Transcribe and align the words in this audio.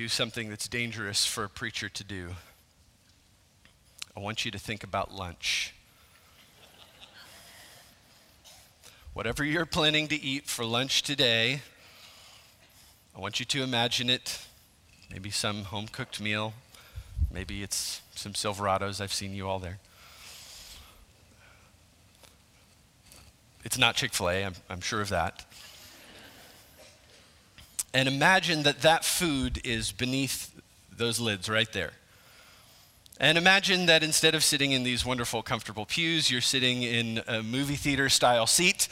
do 0.00 0.08
something 0.08 0.48
that's 0.48 0.66
dangerous 0.66 1.26
for 1.26 1.44
a 1.44 1.48
preacher 1.50 1.86
to 1.86 2.02
do. 2.02 2.30
I 4.16 4.20
want 4.20 4.46
you 4.46 4.50
to 4.50 4.58
think 4.58 4.82
about 4.82 5.12
lunch. 5.12 5.74
Whatever 9.12 9.44
you're 9.44 9.66
planning 9.66 10.08
to 10.08 10.18
eat 10.18 10.46
for 10.46 10.64
lunch 10.64 11.02
today, 11.02 11.60
I 13.14 13.20
want 13.20 13.40
you 13.40 13.44
to 13.44 13.62
imagine 13.62 14.08
it. 14.08 14.40
Maybe 15.12 15.28
some 15.28 15.64
home 15.64 15.86
cooked 15.86 16.18
meal. 16.18 16.54
Maybe 17.30 17.62
it's 17.62 18.00
some 18.14 18.32
Silverados. 18.32 19.02
I've 19.02 19.12
seen 19.12 19.34
you 19.34 19.46
all 19.46 19.58
there. 19.58 19.80
It's 23.64 23.76
not 23.76 23.96
Chick 23.96 24.14
fil 24.14 24.30
A, 24.30 24.46
I'm, 24.46 24.54
I'm 24.70 24.80
sure 24.80 25.02
of 25.02 25.10
that. 25.10 25.44
And 27.92 28.08
imagine 28.08 28.62
that 28.62 28.82
that 28.82 29.04
food 29.04 29.60
is 29.64 29.90
beneath 29.90 30.52
those 30.96 31.18
lids 31.18 31.48
right 31.48 31.70
there. 31.72 31.92
And 33.18 33.36
imagine 33.36 33.86
that 33.86 34.02
instead 34.02 34.34
of 34.34 34.42
sitting 34.44 34.72
in 34.72 34.82
these 34.82 35.04
wonderful, 35.04 35.42
comfortable 35.42 35.84
pews, 35.84 36.30
you're 36.30 36.40
sitting 36.40 36.82
in 36.82 37.20
a 37.26 37.42
movie 37.42 37.76
theater 37.76 38.08
style 38.08 38.46
seat, 38.46 38.88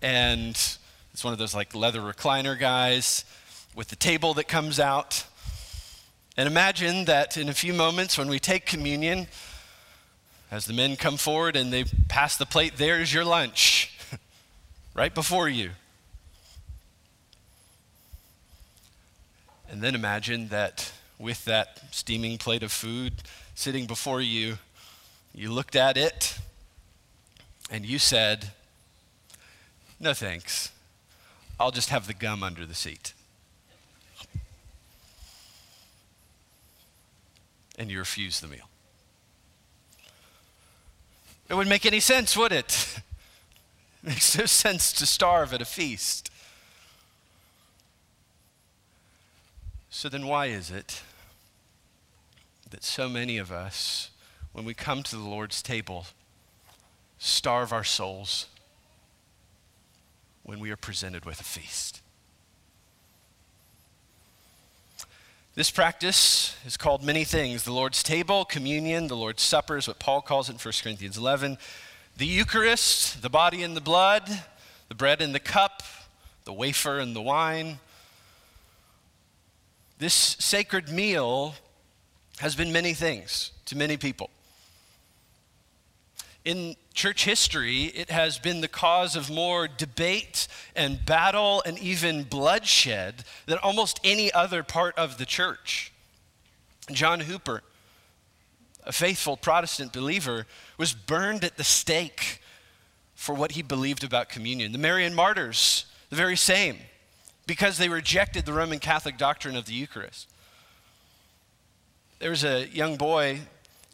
and 0.00 0.50
it's 0.50 1.24
one 1.24 1.32
of 1.32 1.38
those 1.38 1.54
like 1.54 1.74
leather 1.74 2.00
recliner 2.00 2.58
guys 2.58 3.24
with 3.74 3.88
the 3.88 3.96
table 3.96 4.34
that 4.34 4.46
comes 4.46 4.78
out. 4.78 5.24
And 6.36 6.46
imagine 6.46 7.06
that 7.06 7.36
in 7.36 7.48
a 7.48 7.54
few 7.54 7.72
moments 7.72 8.16
when 8.16 8.28
we 8.28 8.38
take 8.38 8.66
communion, 8.66 9.26
as 10.50 10.66
the 10.66 10.74
men 10.74 10.96
come 10.96 11.16
forward 11.16 11.56
and 11.56 11.72
they 11.72 11.84
pass 12.08 12.36
the 12.36 12.46
plate, 12.46 12.74
there's 12.76 13.12
your 13.12 13.24
lunch 13.24 13.98
right 14.94 15.14
before 15.14 15.48
you. 15.48 15.70
And 19.72 19.80
then 19.80 19.94
imagine 19.94 20.48
that 20.48 20.92
with 21.18 21.46
that 21.46 21.80
steaming 21.92 22.36
plate 22.36 22.62
of 22.62 22.70
food 22.70 23.14
sitting 23.54 23.86
before 23.86 24.20
you, 24.20 24.58
you 25.34 25.50
looked 25.50 25.74
at 25.74 25.96
it 25.96 26.38
and 27.70 27.86
you 27.86 27.98
said, 27.98 28.50
No 29.98 30.12
thanks. 30.12 30.70
I'll 31.58 31.70
just 31.70 31.88
have 31.88 32.06
the 32.06 32.12
gum 32.12 32.42
under 32.42 32.66
the 32.66 32.74
seat. 32.74 33.14
And 37.78 37.90
you 37.90 37.98
refuse 37.98 38.40
the 38.40 38.48
meal. 38.48 38.68
It 41.48 41.54
wouldn't 41.54 41.70
make 41.70 41.86
any 41.86 42.00
sense, 42.00 42.36
would 42.36 42.52
it? 42.52 43.00
It 44.04 44.08
makes 44.08 44.36
no 44.36 44.46
sense 44.46 44.92
to 44.94 45.06
starve 45.06 45.54
at 45.54 45.62
a 45.62 45.64
feast. 45.64 46.31
So 49.94 50.08
then, 50.08 50.26
why 50.26 50.46
is 50.46 50.70
it 50.70 51.02
that 52.70 52.82
so 52.82 53.10
many 53.10 53.36
of 53.36 53.52
us, 53.52 54.08
when 54.52 54.64
we 54.64 54.72
come 54.72 55.02
to 55.02 55.16
the 55.16 55.22
Lord's 55.22 55.60
table, 55.60 56.06
starve 57.18 57.74
our 57.74 57.84
souls 57.84 58.46
when 60.44 60.60
we 60.60 60.70
are 60.70 60.78
presented 60.78 61.26
with 61.26 61.40
a 61.42 61.44
feast? 61.44 62.00
This 65.56 65.70
practice 65.70 66.56
is 66.64 66.78
called 66.78 67.04
many 67.04 67.24
things 67.24 67.64
the 67.64 67.72
Lord's 67.72 68.02
table, 68.02 68.46
communion, 68.46 69.08
the 69.08 69.14
Lord's 69.16 69.42
supper 69.42 69.76
is 69.76 69.86
what 69.86 69.98
Paul 69.98 70.22
calls 70.22 70.48
it 70.48 70.52
in 70.52 70.58
1 70.58 70.72
Corinthians 70.82 71.18
11, 71.18 71.58
the 72.16 72.26
Eucharist, 72.26 73.20
the 73.20 73.28
body 73.28 73.62
and 73.62 73.76
the 73.76 73.82
blood, 73.82 74.26
the 74.88 74.94
bread 74.94 75.20
and 75.20 75.34
the 75.34 75.38
cup, 75.38 75.82
the 76.44 76.52
wafer 76.54 76.98
and 76.98 77.14
the 77.14 77.20
wine. 77.20 77.78
This 79.98 80.14
sacred 80.38 80.88
meal 80.88 81.54
has 82.38 82.54
been 82.56 82.72
many 82.72 82.94
things 82.94 83.52
to 83.66 83.76
many 83.76 83.96
people. 83.96 84.30
In 86.44 86.74
church 86.92 87.24
history, 87.24 87.84
it 87.84 88.10
has 88.10 88.38
been 88.38 88.60
the 88.60 88.68
cause 88.68 89.14
of 89.14 89.30
more 89.30 89.68
debate 89.68 90.48
and 90.74 91.04
battle 91.06 91.62
and 91.64 91.78
even 91.78 92.24
bloodshed 92.24 93.24
than 93.46 93.58
almost 93.58 94.00
any 94.02 94.32
other 94.32 94.64
part 94.64 94.98
of 94.98 95.18
the 95.18 95.26
church. 95.26 95.92
John 96.90 97.20
Hooper, 97.20 97.62
a 98.84 98.92
faithful 98.92 99.36
Protestant 99.36 99.92
believer, 99.92 100.46
was 100.78 100.92
burned 100.92 101.44
at 101.44 101.56
the 101.56 101.64
stake 101.64 102.42
for 103.14 103.36
what 103.36 103.52
he 103.52 103.62
believed 103.62 104.02
about 104.02 104.28
communion. 104.28 104.72
The 104.72 104.78
Marian 104.78 105.14
martyrs, 105.14 105.86
the 106.10 106.16
very 106.16 106.36
same 106.36 106.78
because 107.46 107.78
they 107.78 107.88
rejected 107.88 108.46
the 108.46 108.52
Roman 108.52 108.78
Catholic 108.78 109.18
doctrine 109.18 109.56
of 109.56 109.66
the 109.66 109.74
Eucharist. 109.74 110.28
There 112.18 112.30
was 112.30 112.44
a 112.44 112.68
young 112.68 112.96
boy, 112.96 113.40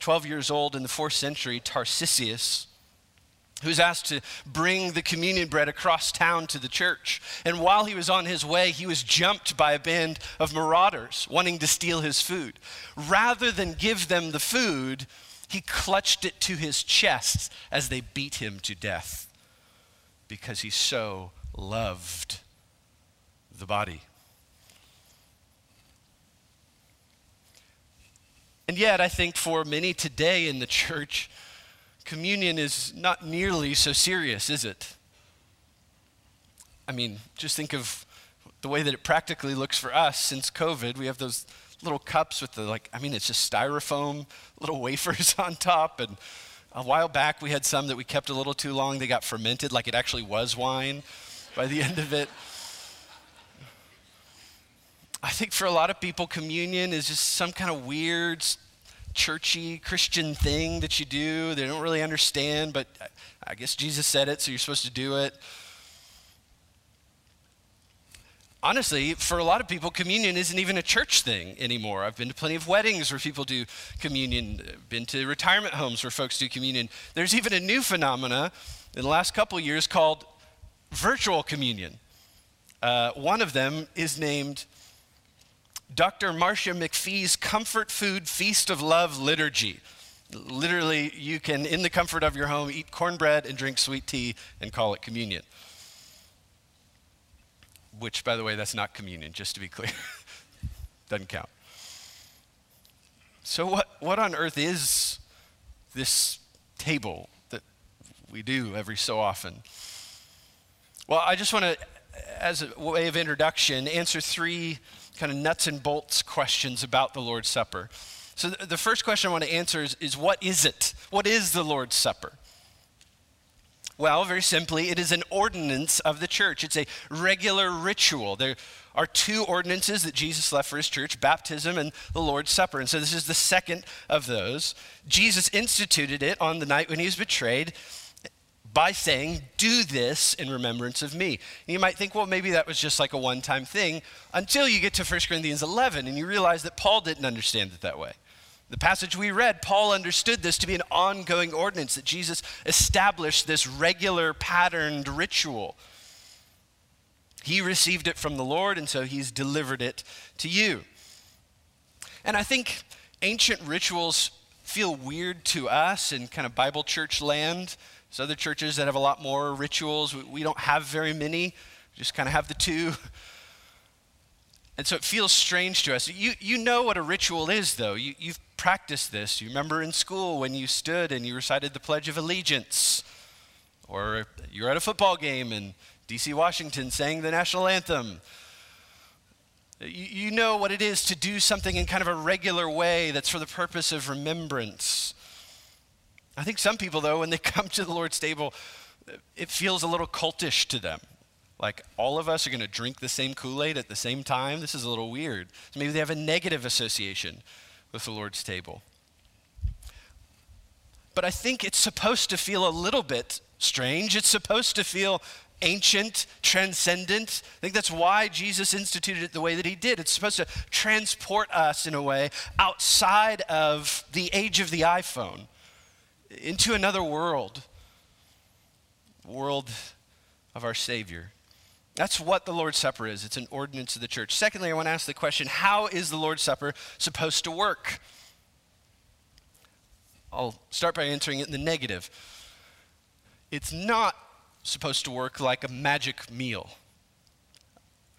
12 0.01 0.27
years 0.27 0.51
old 0.51 0.77
in 0.77 0.83
the 0.83 0.89
fourth 0.89 1.15
century, 1.15 1.61
Tarcisius, 1.61 2.67
who 3.63 3.69
was 3.69 3.81
asked 3.81 4.07
to 4.07 4.21
bring 4.47 4.93
the 4.93 5.03
communion 5.03 5.49
bread 5.49 5.69
across 5.69 6.13
town 6.13 6.47
to 6.49 6.59
the 6.59 6.69
church. 6.69 7.21
And 7.45 7.61
while 7.61 7.87
he 7.87 7.95
was 7.95 8.11
on 8.11 8.27
his 8.27 8.45
way, 8.45 8.71
he 8.71 8.87
was 8.87 9.03
jumped 9.03 9.57
by 9.57 9.73
a 9.73 9.79
band 9.79 10.19
of 10.39 10.55
marauders 10.55 11.27
wanting 11.31 11.59
to 11.59 11.67
steal 11.67 12.01
his 12.01 12.21
food. 12.21 12.59
Rather 12.97 13.51
than 13.51 13.73
give 13.73 14.09
them 14.09 14.31
the 14.31 14.39
food, 14.39 15.07
he 15.49 15.61
clutched 15.63 16.25
it 16.25 16.39
to 16.43 16.57
his 16.57 16.83
chest 16.83 17.53
as 17.73 17.89
they 17.89 18.03
beat 18.03 18.37
him 18.37 18.61
to 18.61 18.75
death 18.75 19.27
because 20.29 20.61
he 20.61 20.71
so 20.71 21.33
loved 21.57 22.41
the 23.59 23.67
body. 23.67 24.03
And 28.69 28.77
yet, 28.77 29.01
I 29.01 29.09
think 29.09 29.37
for 29.37 29.65
many 29.65 29.95
today 29.95 30.47
in 30.47 30.59
the 30.59 30.67
church, 30.67 31.31
communion 32.05 32.59
is 32.59 32.93
not 32.95 33.25
nearly 33.25 33.73
so 33.75 33.93
serious, 33.93 34.51
is 34.51 34.65
it? 34.65 34.95
I 36.87 36.93
mean, 36.93 37.19
just 37.37 37.57
think 37.57 37.73
of 37.73 38.05
the 38.61 38.69
way 38.69 38.83
that 38.83 38.93
it 38.93 39.05
practically 39.05 39.55
looks 39.55 39.79
for 39.79 39.95
us 39.95 40.21
since 40.21 40.51
COVID. 40.51 40.99
We 40.99 41.07
have 41.07 41.19
those 41.19 41.47
little 41.83 41.99
cups 41.99 42.43
with 42.43 42.53
the, 42.53 42.63
like, 42.63 42.91
I 42.93 42.99
mean, 42.99 43.15
it's 43.15 43.27
just 43.27 43.51
styrofoam, 43.51 44.27
little 44.61 44.81
wafers 44.83 45.35
on 45.39 45.57
top. 45.57 46.01
And 46.01 46.17
a 46.73 46.83
while 46.83 47.09
back, 47.09 47.41
we 47.41 47.51
had 47.51 47.65
some 47.65 47.87
that 47.87 47.97
we 47.97 48.05
kept 48.05 48.29
a 48.31 48.35
little 48.35 48.55
too 48.55 48.75
long. 48.75 48.99
They 48.99 49.07
got 49.07 49.25
fermented 49.25 49.73
like 49.73 49.89
it 49.89 49.95
actually 49.95 50.23
was 50.23 50.57
wine 50.57 51.03
by 51.57 51.67
the 51.67 51.83
end 51.83 51.99
of 51.99 52.13
it. 52.13 52.29
I 55.23 55.31
think 55.31 55.53
for 55.53 55.65
a 55.65 55.71
lot 55.71 55.91
of 55.91 56.01
people, 56.01 56.29
communion 56.29 56.93
is 56.93 57.09
just 57.09 57.31
some 57.31 57.51
kind 57.51 57.71
of 57.71 57.85
weird, 57.85 58.47
churchy 59.15 59.79
Christian 59.79 60.35
thing 60.35 60.79
that 60.81 61.01
you 61.01 61.07
do. 61.07 61.57
They 61.57 61.67
don't 61.67 61.83
really 61.83 62.03
understand, 62.03 62.73
but 62.73 62.87
I 63.45 63.55
guess 63.55 63.75
Jesus 63.75 64.07
said 64.07 64.29
it, 64.29 64.41
so 64.41 64.53
you're 64.53 64.59
supposed 64.59 64.85
to 64.85 64.93
do 64.93 65.17
it. 65.17 65.35
Honestly, 68.63 69.15
for 69.15 69.39
a 69.39 69.45
lot 69.45 69.61
of 69.61 69.67
people, 69.67 69.91
communion 69.91 70.37
isn't 70.37 70.59
even 70.59 70.79
a 70.79 70.83
church 70.83 71.23
thing 71.23 71.57
anymore. 71.59 72.05
I've 72.05 72.17
been 72.17 72.29
to 72.29 72.35
plenty 72.35 72.55
of 72.55 72.69
weddings 72.69 73.11
where 73.11 73.19
people 73.19 73.45
do 73.45 73.65
communion, 74.01 74.61
been 74.89 75.07
to 75.07 75.27
retirement 75.27 75.75
homes 75.75 76.03
where 76.05 76.11
folks 76.11 76.39
do 76.39 76.49
communion. 76.49 76.89
There's 77.15 77.35
even 77.35 77.53
a 77.53 77.61
new 77.61 77.83
phenomena 77.83 78.53
in 78.97 79.03
the 79.03 79.09
last 79.09 79.35
couple 79.35 79.59
years 79.59 79.89
called 79.89 80.25
virtual 80.93 81.43
communion. 81.43 81.99
Uh, 82.83 83.13
one 83.13 83.43
of 83.43 83.53
them 83.53 83.89
is 83.97 84.19
named 84.19 84.65
Dr. 85.95 86.33
Marcia 86.33 86.71
McFee's 86.71 87.37
Comfort 87.37 87.91
Food 87.91 88.29
Feast 88.29 88.71
of 88.71 88.83
Love 88.83 89.19
Liturgy. 89.19 89.81
Literally, 90.33 91.11
you 91.17 91.41
can, 91.41 91.65
in 91.65 91.83
the 91.83 91.91
comfort 91.91 92.23
of 92.23 92.37
your 92.37 92.49
home, 92.49 92.71
eat 92.71 92.91
cornbread 92.91 93.47
and 93.47 93.57
drink 93.57 93.79
sweet 93.79 94.07
tea 94.07 94.35
and 94.61 94.73
call 94.73 94.93
it 94.93 95.01
communion. 95.01 95.43
Which, 97.99 98.23
by 98.23 98.37
the 98.37 98.45
way, 98.45 98.55
that's 98.55 98.75
not 98.75 98.93
communion, 98.93 99.33
just 99.33 99.55
to 99.55 99.61
be 99.61 99.69
clear. 99.69 99.91
Doesn't 101.09 101.29
count. 101.29 101.49
So, 103.43 103.67
what, 103.67 103.89
what 104.01 104.19
on 104.19 104.35
earth 104.35 104.59
is 104.59 105.19
this 105.95 106.39
table 106.77 107.31
that 107.49 107.63
we 108.31 108.43
do 108.43 108.77
every 108.77 108.97
so 108.97 109.19
often? 109.19 109.63
Well, 111.09 111.23
I 111.25 111.35
just 111.35 111.55
want 111.55 111.65
to, 111.65 111.79
as 112.39 112.63
a 112.63 112.79
way 112.79 113.09
of 113.09 113.17
introduction, 113.17 113.89
answer 113.89 114.21
three 114.21 114.79
kind 115.19 115.33
of 115.33 115.39
nuts 115.39 115.67
and 115.67 115.83
bolts 115.83 116.23
questions 116.23 116.83
about 116.83 117.13
the 117.13 117.21
Lord's 117.21 117.49
Supper. 117.49 117.91
So, 118.35 118.51
the 118.51 118.77
first 118.77 119.05
question 119.05 119.29
I 119.29 119.33
want 119.33 119.45
to 119.45 119.53
answer 119.53 119.83
is, 119.83 119.97
is 120.01 120.17
what 120.17 120.43
is 120.43 120.65
it? 120.65 120.95
What 121.11 121.27
is 121.27 121.53
the 121.53 121.65
Lord's 121.65 121.97
Supper? 121.97 122.33
Well, 123.99 124.25
very 124.25 124.43
simply, 124.43 124.91
it 124.91 124.99
is 125.01 125.11
an 125.11 125.25
ordinance 125.29 125.99
of 126.01 126.21
the 126.21 126.29
church. 126.29 126.63
It's 126.63 126.77
a 126.77 126.87
regular 127.11 127.73
ritual. 127.73 128.37
There 128.37 128.55
are 128.95 129.07
two 129.07 129.45
ordinances 129.45 130.05
that 130.05 130.15
Jesus 130.15 130.53
left 130.53 130.71
for 130.71 130.77
his 130.77 130.89
church 130.89 131.21
baptism 131.21 131.77
and 131.77 131.91
the 132.13 132.23
Lord's 132.23 132.53
Supper. 132.53 132.79
And 132.79 132.89
so 132.89 133.01
this 133.01 133.13
is 133.13 133.27
the 133.27 133.35
second 133.35 133.85
of 134.09 134.27
those. 134.27 134.77
Jesus 135.09 135.49
instituted 135.49 136.23
it 136.23 136.41
on 136.41 136.61
the 136.61 136.67
night 136.67 136.89
when 136.89 137.01
he 137.01 137.07
was 137.07 137.17
betrayed 137.17 137.73
by 138.79 138.93
saying, 138.93 139.43
Do 139.57 139.83
this 139.83 140.35
in 140.35 140.49
remembrance 140.49 141.03
of 141.03 141.13
me. 141.13 141.31
And 141.31 141.73
you 141.73 141.81
might 141.81 141.97
think, 141.97 142.15
well, 142.15 142.27
maybe 142.27 142.53
that 142.53 142.69
was 142.69 142.79
just 142.79 143.01
like 143.01 143.13
a 143.13 143.19
one 143.19 143.43
time 143.43 143.65
thing 143.65 144.03
until 144.33 144.69
you 144.69 144.79
get 144.79 144.95
to 144.95 145.05
1 145.05 145.21
Corinthians 145.27 145.65
11 145.65 146.07
and 146.07 146.17
you 146.17 146.25
realize 146.29 146.63
that 146.63 146.77
Paul 146.77 147.01
didn't 147.01 147.25
understand 147.25 147.73
it 147.75 147.81
that 147.81 147.99
way. 147.99 148.13
The 148.71 148.79
passage 148.79 149.17
we 149.17 149.33
read, 149.33 149.63
Paul 149.63 149.93
understood 149.93 150.45
this 150.45 150.59
to 150.59 150.69
be 150.69 150.77
an 150.77 150.83
ongoing 150.93 151.53
ordinance, 151.53 151.97
that 151.97 152.05
Jesus 152.05 152.41
established 152.67 153.49
this 153.49 153.67
regular 153.67 154.33
patterned 154.33 155.09
ritual. 155.09 155.77
He 157.43 157.61
received 157.61 158.07
it 158.07 158.17
from 158.17 158.37
the 158.37 158.45
Lord, 158.45 158.79
and 158.79 158.89
so 158.89 159.03
he's 159.03 159.33
delivered 159.33 159.83
it 159.83 160.05
to 160.37 160.49
you. 160.49 160.83
And 162.25 162.37
I 162.37 162.45
think 162.45 162.85
ancient 163.23 163.61
rituals 163.63 164.31
feel 164.63 164.95
weird 164.95 165.45
to 165.47 165.69
us 165.69 166.13
in 166.13 166.29
kind 166.29 166.47
of 166.47 166.55
Bible 166.55 166.85
church 166.85 167.21
land. 167.21 167.77
There's 168.11 168.21
other 168.21 168.35
churches 168.35 168.77
that 168.77 168.87
have 168.87 168.95
a 168.95 169.01
lot 169.01 169.23
more 169.23 169.55
rituals. 169.55 170.15
We 170.15 170.43
don't 170.43 170.59
have 170.59 170.85
very 170.85 171.13
many, 171.13 171.55
we 171.95 171.99
just 171.99 172.15
kind 172.15 172.29
of 172.29 172.33
have 172.33 172.49
the 172.49 172.55
two. 172.55 172.93
And 174.79 174.87
so 174.87 174.95
it 174.95 175.03
feels 175.03 175.33
strange 175.33 175.83
to 175.83 175.95
us. 175.97 176.07
You, 176.09 176.35
you 176.39 176.57
know 176.57 176.85
what 176.85 176.97
a 176.97 177.03
ritual 177.03 177.51
is, 177.51 177.75
though. 177.75 177.95
You, 177.95 178.15
you've 178.17 178.39
practiced 178.57 179.11
this. 179.11 179.41
You 179.41 179.49
remember 179.49 179.83
in 179.83 179.91
school 179.91 180.39
when 180.39 180.55
you 180.55 180.69
stood 180.69 181.11
and 181.11 181.27
you 181.27 181.35
recited 181.35 181.75
the 181.75 181.81
Pledge 181.81 182.09
of 182.09 182.17
Allegiance, 182.17 183.03
or 183.89 184.27
you're 184.53 184.71
at 184.71 184.77
a 184.77 184.81
football 184.81 185.17
game 185.17 185.53
in 185.53 185.75
DC 186.07 186.33
Washington 186.33 186.93
sang 186.93 187.23
the 187.23 187.33
national 187.33 187.67
anthem. 187.67 188.21
You 189.81 190.31
know 190.31 190.57
what 190.57 190.71
it 190.71 190.81
is 190.81 191.05
to 191.07 191.17
do 191.17 191.41
something 191.41 191.75
in 191.75 191.85
kind 191.85 192.01
of 192.01 192.09
a 192.09 192.15
regular 192.15 192.71
way 192.71 193.11
that's 193.11 193.29
for 193.29 193.41
the 193.41 193.47
purpose 193.47 193.91
of 193.91 194.09
remembrance. 194.09 195.13
I 196.39 196.45
think 196.45 196.61
some 196.61 196.77
people, 196.77 197.01
though, 197.01 197.19
when 197.19 197.31
they 197.31 197.39
come 197.55 197.69
to 197.71 197.85
the 197.85 197.93
Lord's 197.93 198.21
table, 198.21 198.55
it 199.37 199.49
feels 199.49 199.83
a 199.83 199.89
little 199.89 200.07
cultish 200.07 200.67
to 200.69 200.79
them. 200.79 201.01
Like 201.61 201.83
all 201.97 202.19
of 202.19 202.29
us 202.29 202.47
are 202.47 202.51
going 202.51 202.61
to 202.61 202.69
drink 202.69 203.01
the 203.01 203.09
same 203.09 203.35
Kool 203.35 203.65
Aid 203.65 203.77
at 203.77 203.89
the 203.89 203.97
same 203.97 204.23
time. 204.23 204.61
This 204.61 204.75
is 204.75 204.85
a 204.85 204.89
little 204.89 205.11
weird. 205.11 205.49
So 205.73 205.81
maybe 205.81 205.91
they 205.91 205.99
have 205.99 206.11
a 206.11 206.15
negative 206.15 206.65
association 206.65 207.43
with 207.91 208.05
the 208.05 208.13
Lord's 208.13 208.45
table. 208.45 208.83
But 211.17 211.25
I 211.25 211.31
think 211.31 211.65
it's 211.65 211.79
supposed 211.79 212.31
to 212.31 212.37
feel 212.37 212.69
a 212.69 212.71
little 212.71 213.03
bit 213.03 213.41
strange. 213.59 214.15
It's 214.15 214.29
supposed 214.29 214.77
to 214.77 214.85
feel 214.85 215.21
ancient, 215.63 216.27
transcendent. 216.43 217.43
I 217.57 217.61
think 217.61 217.75
that's 217.75 217.91
why 217.91 218.29
Jesus 218.29 218.73
instituted 218.73 219.25
it 219.25 219.33
the 219.33 219.41
way 219.41 219.57
that 219.57 219.67
he 219.67 219.75
did. 219.75 219.99
It's 219.99 220.13
supposed 220.13 220.37
to 220.37 220.47
transport 220.71 221.51
us 221.51 221.89
in 221.89 221.95
a 221.95 222.03
way 222.03 222.31
outside 222.61 223.41
of 223.49 224.05
the 224.13 224.31
age 224.33 224.61
of 224.61 224.71
the 224.71 224.83
iPhone 224.83 225.49
into 226.31 226.75
another 226.75 227.03
world, 227.03 227.63
world 229.27 229.71
of 230.55 230.65
our 230.65 230.75
Savior. 230.75 231.33
That's 231.95 232.21
what 232.21 232.47
the 232.47 232.53
Lord's 232.53 232.79
Supper 232.79 233.07
is. 233.07 233.25
It's 233.25 233.37
an 233.37 233.49
ordinance 233.51 233.97
of 233.97 234.03
the 234.03 234.09
church. 234.09 234.35
Secondly, 234.35 234.71
I 234.71 234.73
want 234.73 234.87
to 234.87 234.91
ask 234.91 235.07
the 235.07 235.15
question 235.15 235.49
how 235.49 235.87
is 235.87 236.11
the 236.11 236.17
Lord's 236.17 236.43
Supper 236.43 236.73
supposed 236.97 237.45
to 237.45 237.51
work? 237.51 237.99
I'll 240.33 240.61
start 240.71 240.95
by 240.95 241.05
answering 241.05 241.41
it 241.41 241.47
in 241.47 241.53
the 241.53 241.59
negative. 241.59 242.11
It's 243.51 243.73
not 243.73 244.15
supposed 244.63 245.05
to 245.07 245.11
work 245.11 245.41
like 245.41 245.65
a 245.65 245.69
magic 245.69 246.31
meal. 246.31 246.71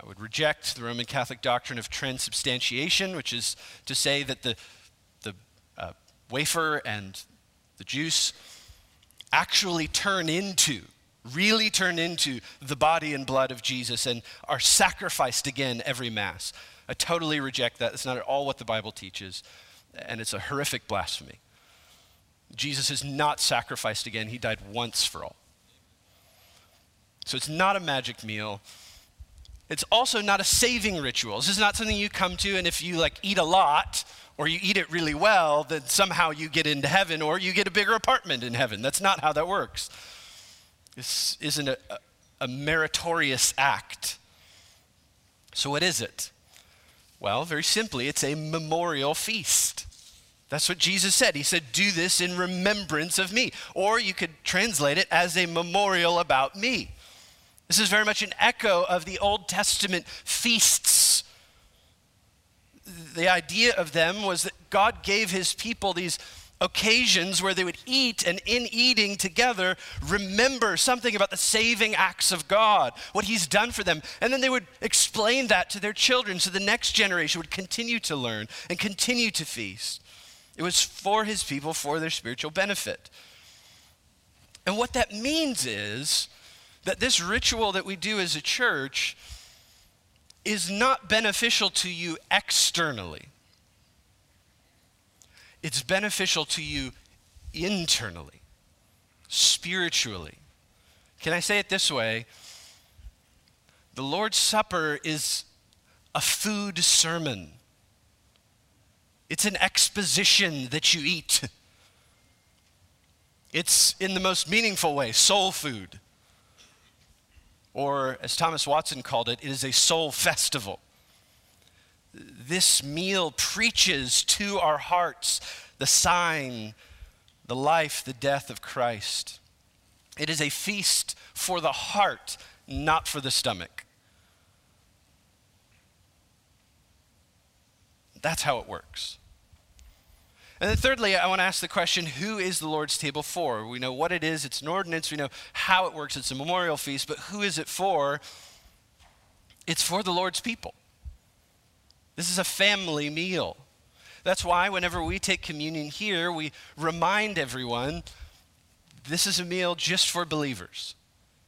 I 0.01 0.07
would 0.07 0.19
reject 0.19 0.75
the 0.75 0.83
Roman 0.83 1.05
Catholic 1.05 1.41
doctrine 1.41 1.77
of 1.77 1.89
transubstantiation, 1.89 3.15
which 3.15 3.31
is 3.31 3.55
to 3.85 3.93
say 3.93 4.23
that 4.23 4.41
the, 4.43 4.55
the 5.23 5.35
uh, 5.77 5.91
wafer 6.31 6.81
and 6.85 7.21
the 7.79 7.83
juice 7.83 8.33
actually 9.33 9.87
turn 9.87 10.29
into, 10.29 10.81
really 11.33 11.71
turn 11.71 11.97
into 11.97 12.41
the 12.61 12.75
body 12.75 13.15
and 13.15 13.25
blood 13.25 13.51
of 13.51 13.63
Jesus 13.63 14.05
and 14.05 14.21
are 14.47 14.59
sacrificed 14.59 15.47
again 15.47 15.81
every 15.85 16.09
Mass. 16.11 16.53
I 16.87 16.93
totally 16.93 17.39
reject 17.39 17.79
that. 17.79 17.91
That's 17.91 18.05
not 18.05 18.17
at 18.17 18.23
all 18.23 18.45
what 18.45 18.57
the 18.57 18.65
Bible 18.65 18.91
teaches, 18.91 19.41
and 19.95 20.19
it's 20.19 20.33
a 20.33 20.39
horrific 20.39 20.87
blasphemy. 20.87 21.39
Jesus 22.55 22.91
is 22.91 23.03
not 23.03 23.39
sacrificed 23.39 24.05
again, 24.07 24.27
he 24.27 24.37
died 24.37 24.59
once 24.71 25.05
for 25.05 25.23
all. 25.23 25.35
So 27.25 27.37
it's 27.37 27.49
not 27.49 27.75
a 27.75 27.79
magic 27.79 28.23
meal. 28.23 28.59
It's 29.69 29.83
also 29.91 30.19
not 30.19 30.41
a 30.41 30.43
saving 30.43 30.99
ritual. 30.99 31.37
This 31.37 31.49
is 31.49 31.59
not 31.59 31.75
something 31.75 31.95
you 31.95 32.09
come 32.09 32.35
to, 32.37 32.57
and 32.57 32.65
if 32.65 32.81
you 32.81 32.97
like 32.97 33.19
eat 33.21 33.37
a 33.37 33.43
lot 33.43 34.03
or 34.39 34.47
you 34.47 34.57
eat 34.61 34.77
it 34.77 34.89
really 34.89 35.13
well, 35.13 35.65
then 35.65 35.81
somehow 35.87 36.31
you 36.31 36.47
get 36.47 36.65
into 36.65 36.87
heaven 36.87 37.21
or 37.21 37.37
you 37.37 37.51
get 37.51 37.67
a 37.67 37.71
bigger 37.71 37.91
apartment 37.91 38.41
in 38.41 38.53
heaven. 38.53 38.81
That's 38.81 39.01
not 39.01 39.19
how 39.19 39.33
that 39.33 39.49
works. 39.49 39.89
This 40.95 41.37
isn't 41.41 41.67
a, 41.67 41.77
a 42.39 42.47
meritorious 42.47 43.53
act. 43.57 44.17
So, 45.53 45.69
what 45.69 45.83
is 45.83 45.99
it? 45.99 46.31
Well, 47.19 47.43
very 47.43 47.63
simply, 47.63 48.07
it's 48.07 48.23
a 48.23 48.33
memorial 48.33 49.13
feast. 49.13 49.85
That's 50.47 50.69
what 50.69 50.77
Jesus 50.77 51.13
said. 51.13 51.35
He 51.35 51.43
said, 51.43 51.73
Do 51.73 51.91
this 51.91 52.21
in 52.21 52.37
remembrance 52.37 53.19
of 53.19 53.33
me. 53.33 53.51
Or 53.75 53.99
you 53.99 54.13
could 54.13 54.31
translate 54.45 54.97
it 54.97 55.07
as 55.11 55.35
a 55.35 55.47
memorial 55.47 56.17
about 56.17 56.55
me. 56.55 56.91
This 57.67 57.77
is 57.77 57.89
very 57.89 58.05
much 58.05 58.21
an 58.21 58.33
echo 58.39 58.85
of 58.87 59.03
the 59.03 59.19
Old 59.19 59.49
Testament 59.49 60.07
feasts. 60.07 61.25
The 63.15 63.29
idea 63.29 63.73
of 63.75 63.91
them 63.91 64.23
was 64.23 64.43
that 64.43 64.53
God 64.69 65.03
gave 65.03 65.31
his 65.31 65.53
people 65.53 65.93
these 65.93 66.19
occasions 66.61 67.41
where 67.41 67.53
they 67.53 67.63
would 67.63 67.77
eat, 67.85 68.25
and 68.27 68.41
in 68.45 68.67
eating 68.71 69.15
together, 69.15 69.77
remember 70.05 70.75
something 70.75 71.15
about 71.15 71.29
the 71.29 71.37
saving 71.37 71.95
acts 71.95 72.31
of 72.31 72.47
God, 72.47 72.93
what 73.13 73.25
He's 73.25 73.47
done 73.47 73.71
for 73.71 73.83
them. 73.83 74.01
And 74.21 74.33
then 74.33 74.41
they 74.41 74.49
would 74.49 74.67
explain 74.81 75.47
that 75.47 75.69
to 75.71 75.79
their 75.79 75.93
children 75.93 76.39
so 76.39 76.49
the 76.49 76.59
next 76.59 76.91
generation 76.91 77.39
would 77.39 77.51
continue 77.51 77.99
to 78.01 78.15
learn 78.15 78.47
and 78.69 78.77
continue 78.77 79.31
to 79.31 79.45
feast. 79.45 80.01
It 80.57 80.63
was 80.63 80.81
for 80.81 81.23
His 81.23 81.43
people, 81.43 81.73
for 81.73 81.99
their 81.99 82.09
spiritual 82.09 82.51
benefit. 82.51 83.09
And 84.65 84.77
what 84.77 84.93
that 84.93 85.13
means 85.13 85.65
is 85.65 86.27
that 86.83 86.99
this 86.99 87.21
ritual 87.21 87.71
that 87.71 87.85
we 87.85 87.95
do 87.95 88.19
as 88.19 88.35
a 88.35 88.41
church 88.41 89.15
is 90.49 90.67
not 90.67 91.07
beneficial 91.07 91.69
to 91.69 91.87
you 91.87 92.17
externally, 92.31 93.25
it's 95.61 95.83
beneficial 95.83 96.43
to 96.43 96.63
you 96.63 96.91
internally, 97.53 98.41
spiritually. 99.27 100.39
Can 101.21 101.33
I 101.33 101.39
say 101.39 101.59
it 101.59 101.69
this 101.69 101.91
way? 101.91 102.25
The 103.93 104.01
Lord's 104.01 104.37
Supper 104.37 104.99
is 105.03 105.43
a 106.15 106.21
food 106.21 106.79
sermon. 106.79 107.51
It's 109.29 109.45
an 109.45 109.57
exposition 109.57 110.69
that 110.69 110.95
you 110.95 111.01
eat. 111.05 111.41
It's, 113.53 113.93
in 113.99 114.15
the 114.15 114.19
most 114.19 114.49
meaningful 114.49 114.95
way, 114.95 115.11
soul 115.11 115.51
food 115.51 115.99
or 117.79 118.17
as 118.21 118.35
Thomas 118.35 118.67
Watson 118.67 119.01
called 119.01 119.29
it, 119.29 119.39
it 119.41 119.49
is 119.49 119.63
a 119.63 119.71
soul 119.71 120.11
festival. 120.11 120.81
This 122.13 122.83
meal 122.83 123.31
preaches 123.31 124.21
to 124.23 124.59
our 124.59 124.79
hearts 124.79 125.39
the 125.77 125.85
sign, 125.85 126.73
the 127.47 127.55
life, 127.55 128.03
the 128.03 128.11
death 128.11 128.49
of 128.49 128.61
Christ. 128.61 129.39
It 130.17 130.29
is 130.29 130.41
a 130.41 130.49
feast 130.49 131.17
for 131.33 131.61
the 131.61 131.71
heart, 131.71 132.35
not 132.67 133.07
for 133.07 133.21
the 133.21 133.31
stomach. 133.31 133.85
That's 138.21 138.41
how 138.41 138.59
it 138.59 138.67
works. 138.67 139.19
And 140.61 140.69
then, 140.69 140.77
thirdly, 140.77 141.15
I 141.15 141.27
want 141.27 141.39
to 141.39 141.43
ask 141.43 141.61
the 141.61 141.69
question 141.69 142.05
who 142.05 142.37
is 142.37 142.59
the 142.59 142.67
Lord's 142.67 142.97
table 142.97 143.23
for? 143.23 143.65
We 143.65 143.79
know 143.79 143.93
what 143.93 144.11
it 144.11 144.23
is, 144.23 144.43
it's 144.43 144.61
an 144.61 144.67
ordinance, 144.67 145.09
we 145.09 145.17
know 145.17 145.29
how 145.53 145.87
it 145.87 145.93
works, 145.93 146.17
it's 146.17 146.31
a 146.31 146.35
memorial 146.35 146.75
feast, 146.75 147.07
but 147.07 147.17
who 147.17 147.41
is 147.41 147.57
it 147.57 147.69
for? 147.69 148.19
It's 149.65 149.81
for 149.81 150.03
the 150.03 150.11
Lord's 150.11 150.41
people. 150.41 150.73
This 152.17 152.29
is 152.29 152.37
a 152.37 152.43
family 152.43 153.09
meal. 153.09 153.55
That's 154.25 154.43
why, 154.43 154.67
whenever 154.67 155.01
we 155.01 155.17
take 155.17 155.41
communion 155.41 155.87
here, 155.87 156.29
we 156.29 156.51
remind 156.77 157.39
everyone 157.39 158.03
this 159.07 159.25
is 159.25 159.39
a 159.39 159.45
meal 159.45 159.75
just 159.75 160.09
for 160.09 160.25
believers. 160.25 160.95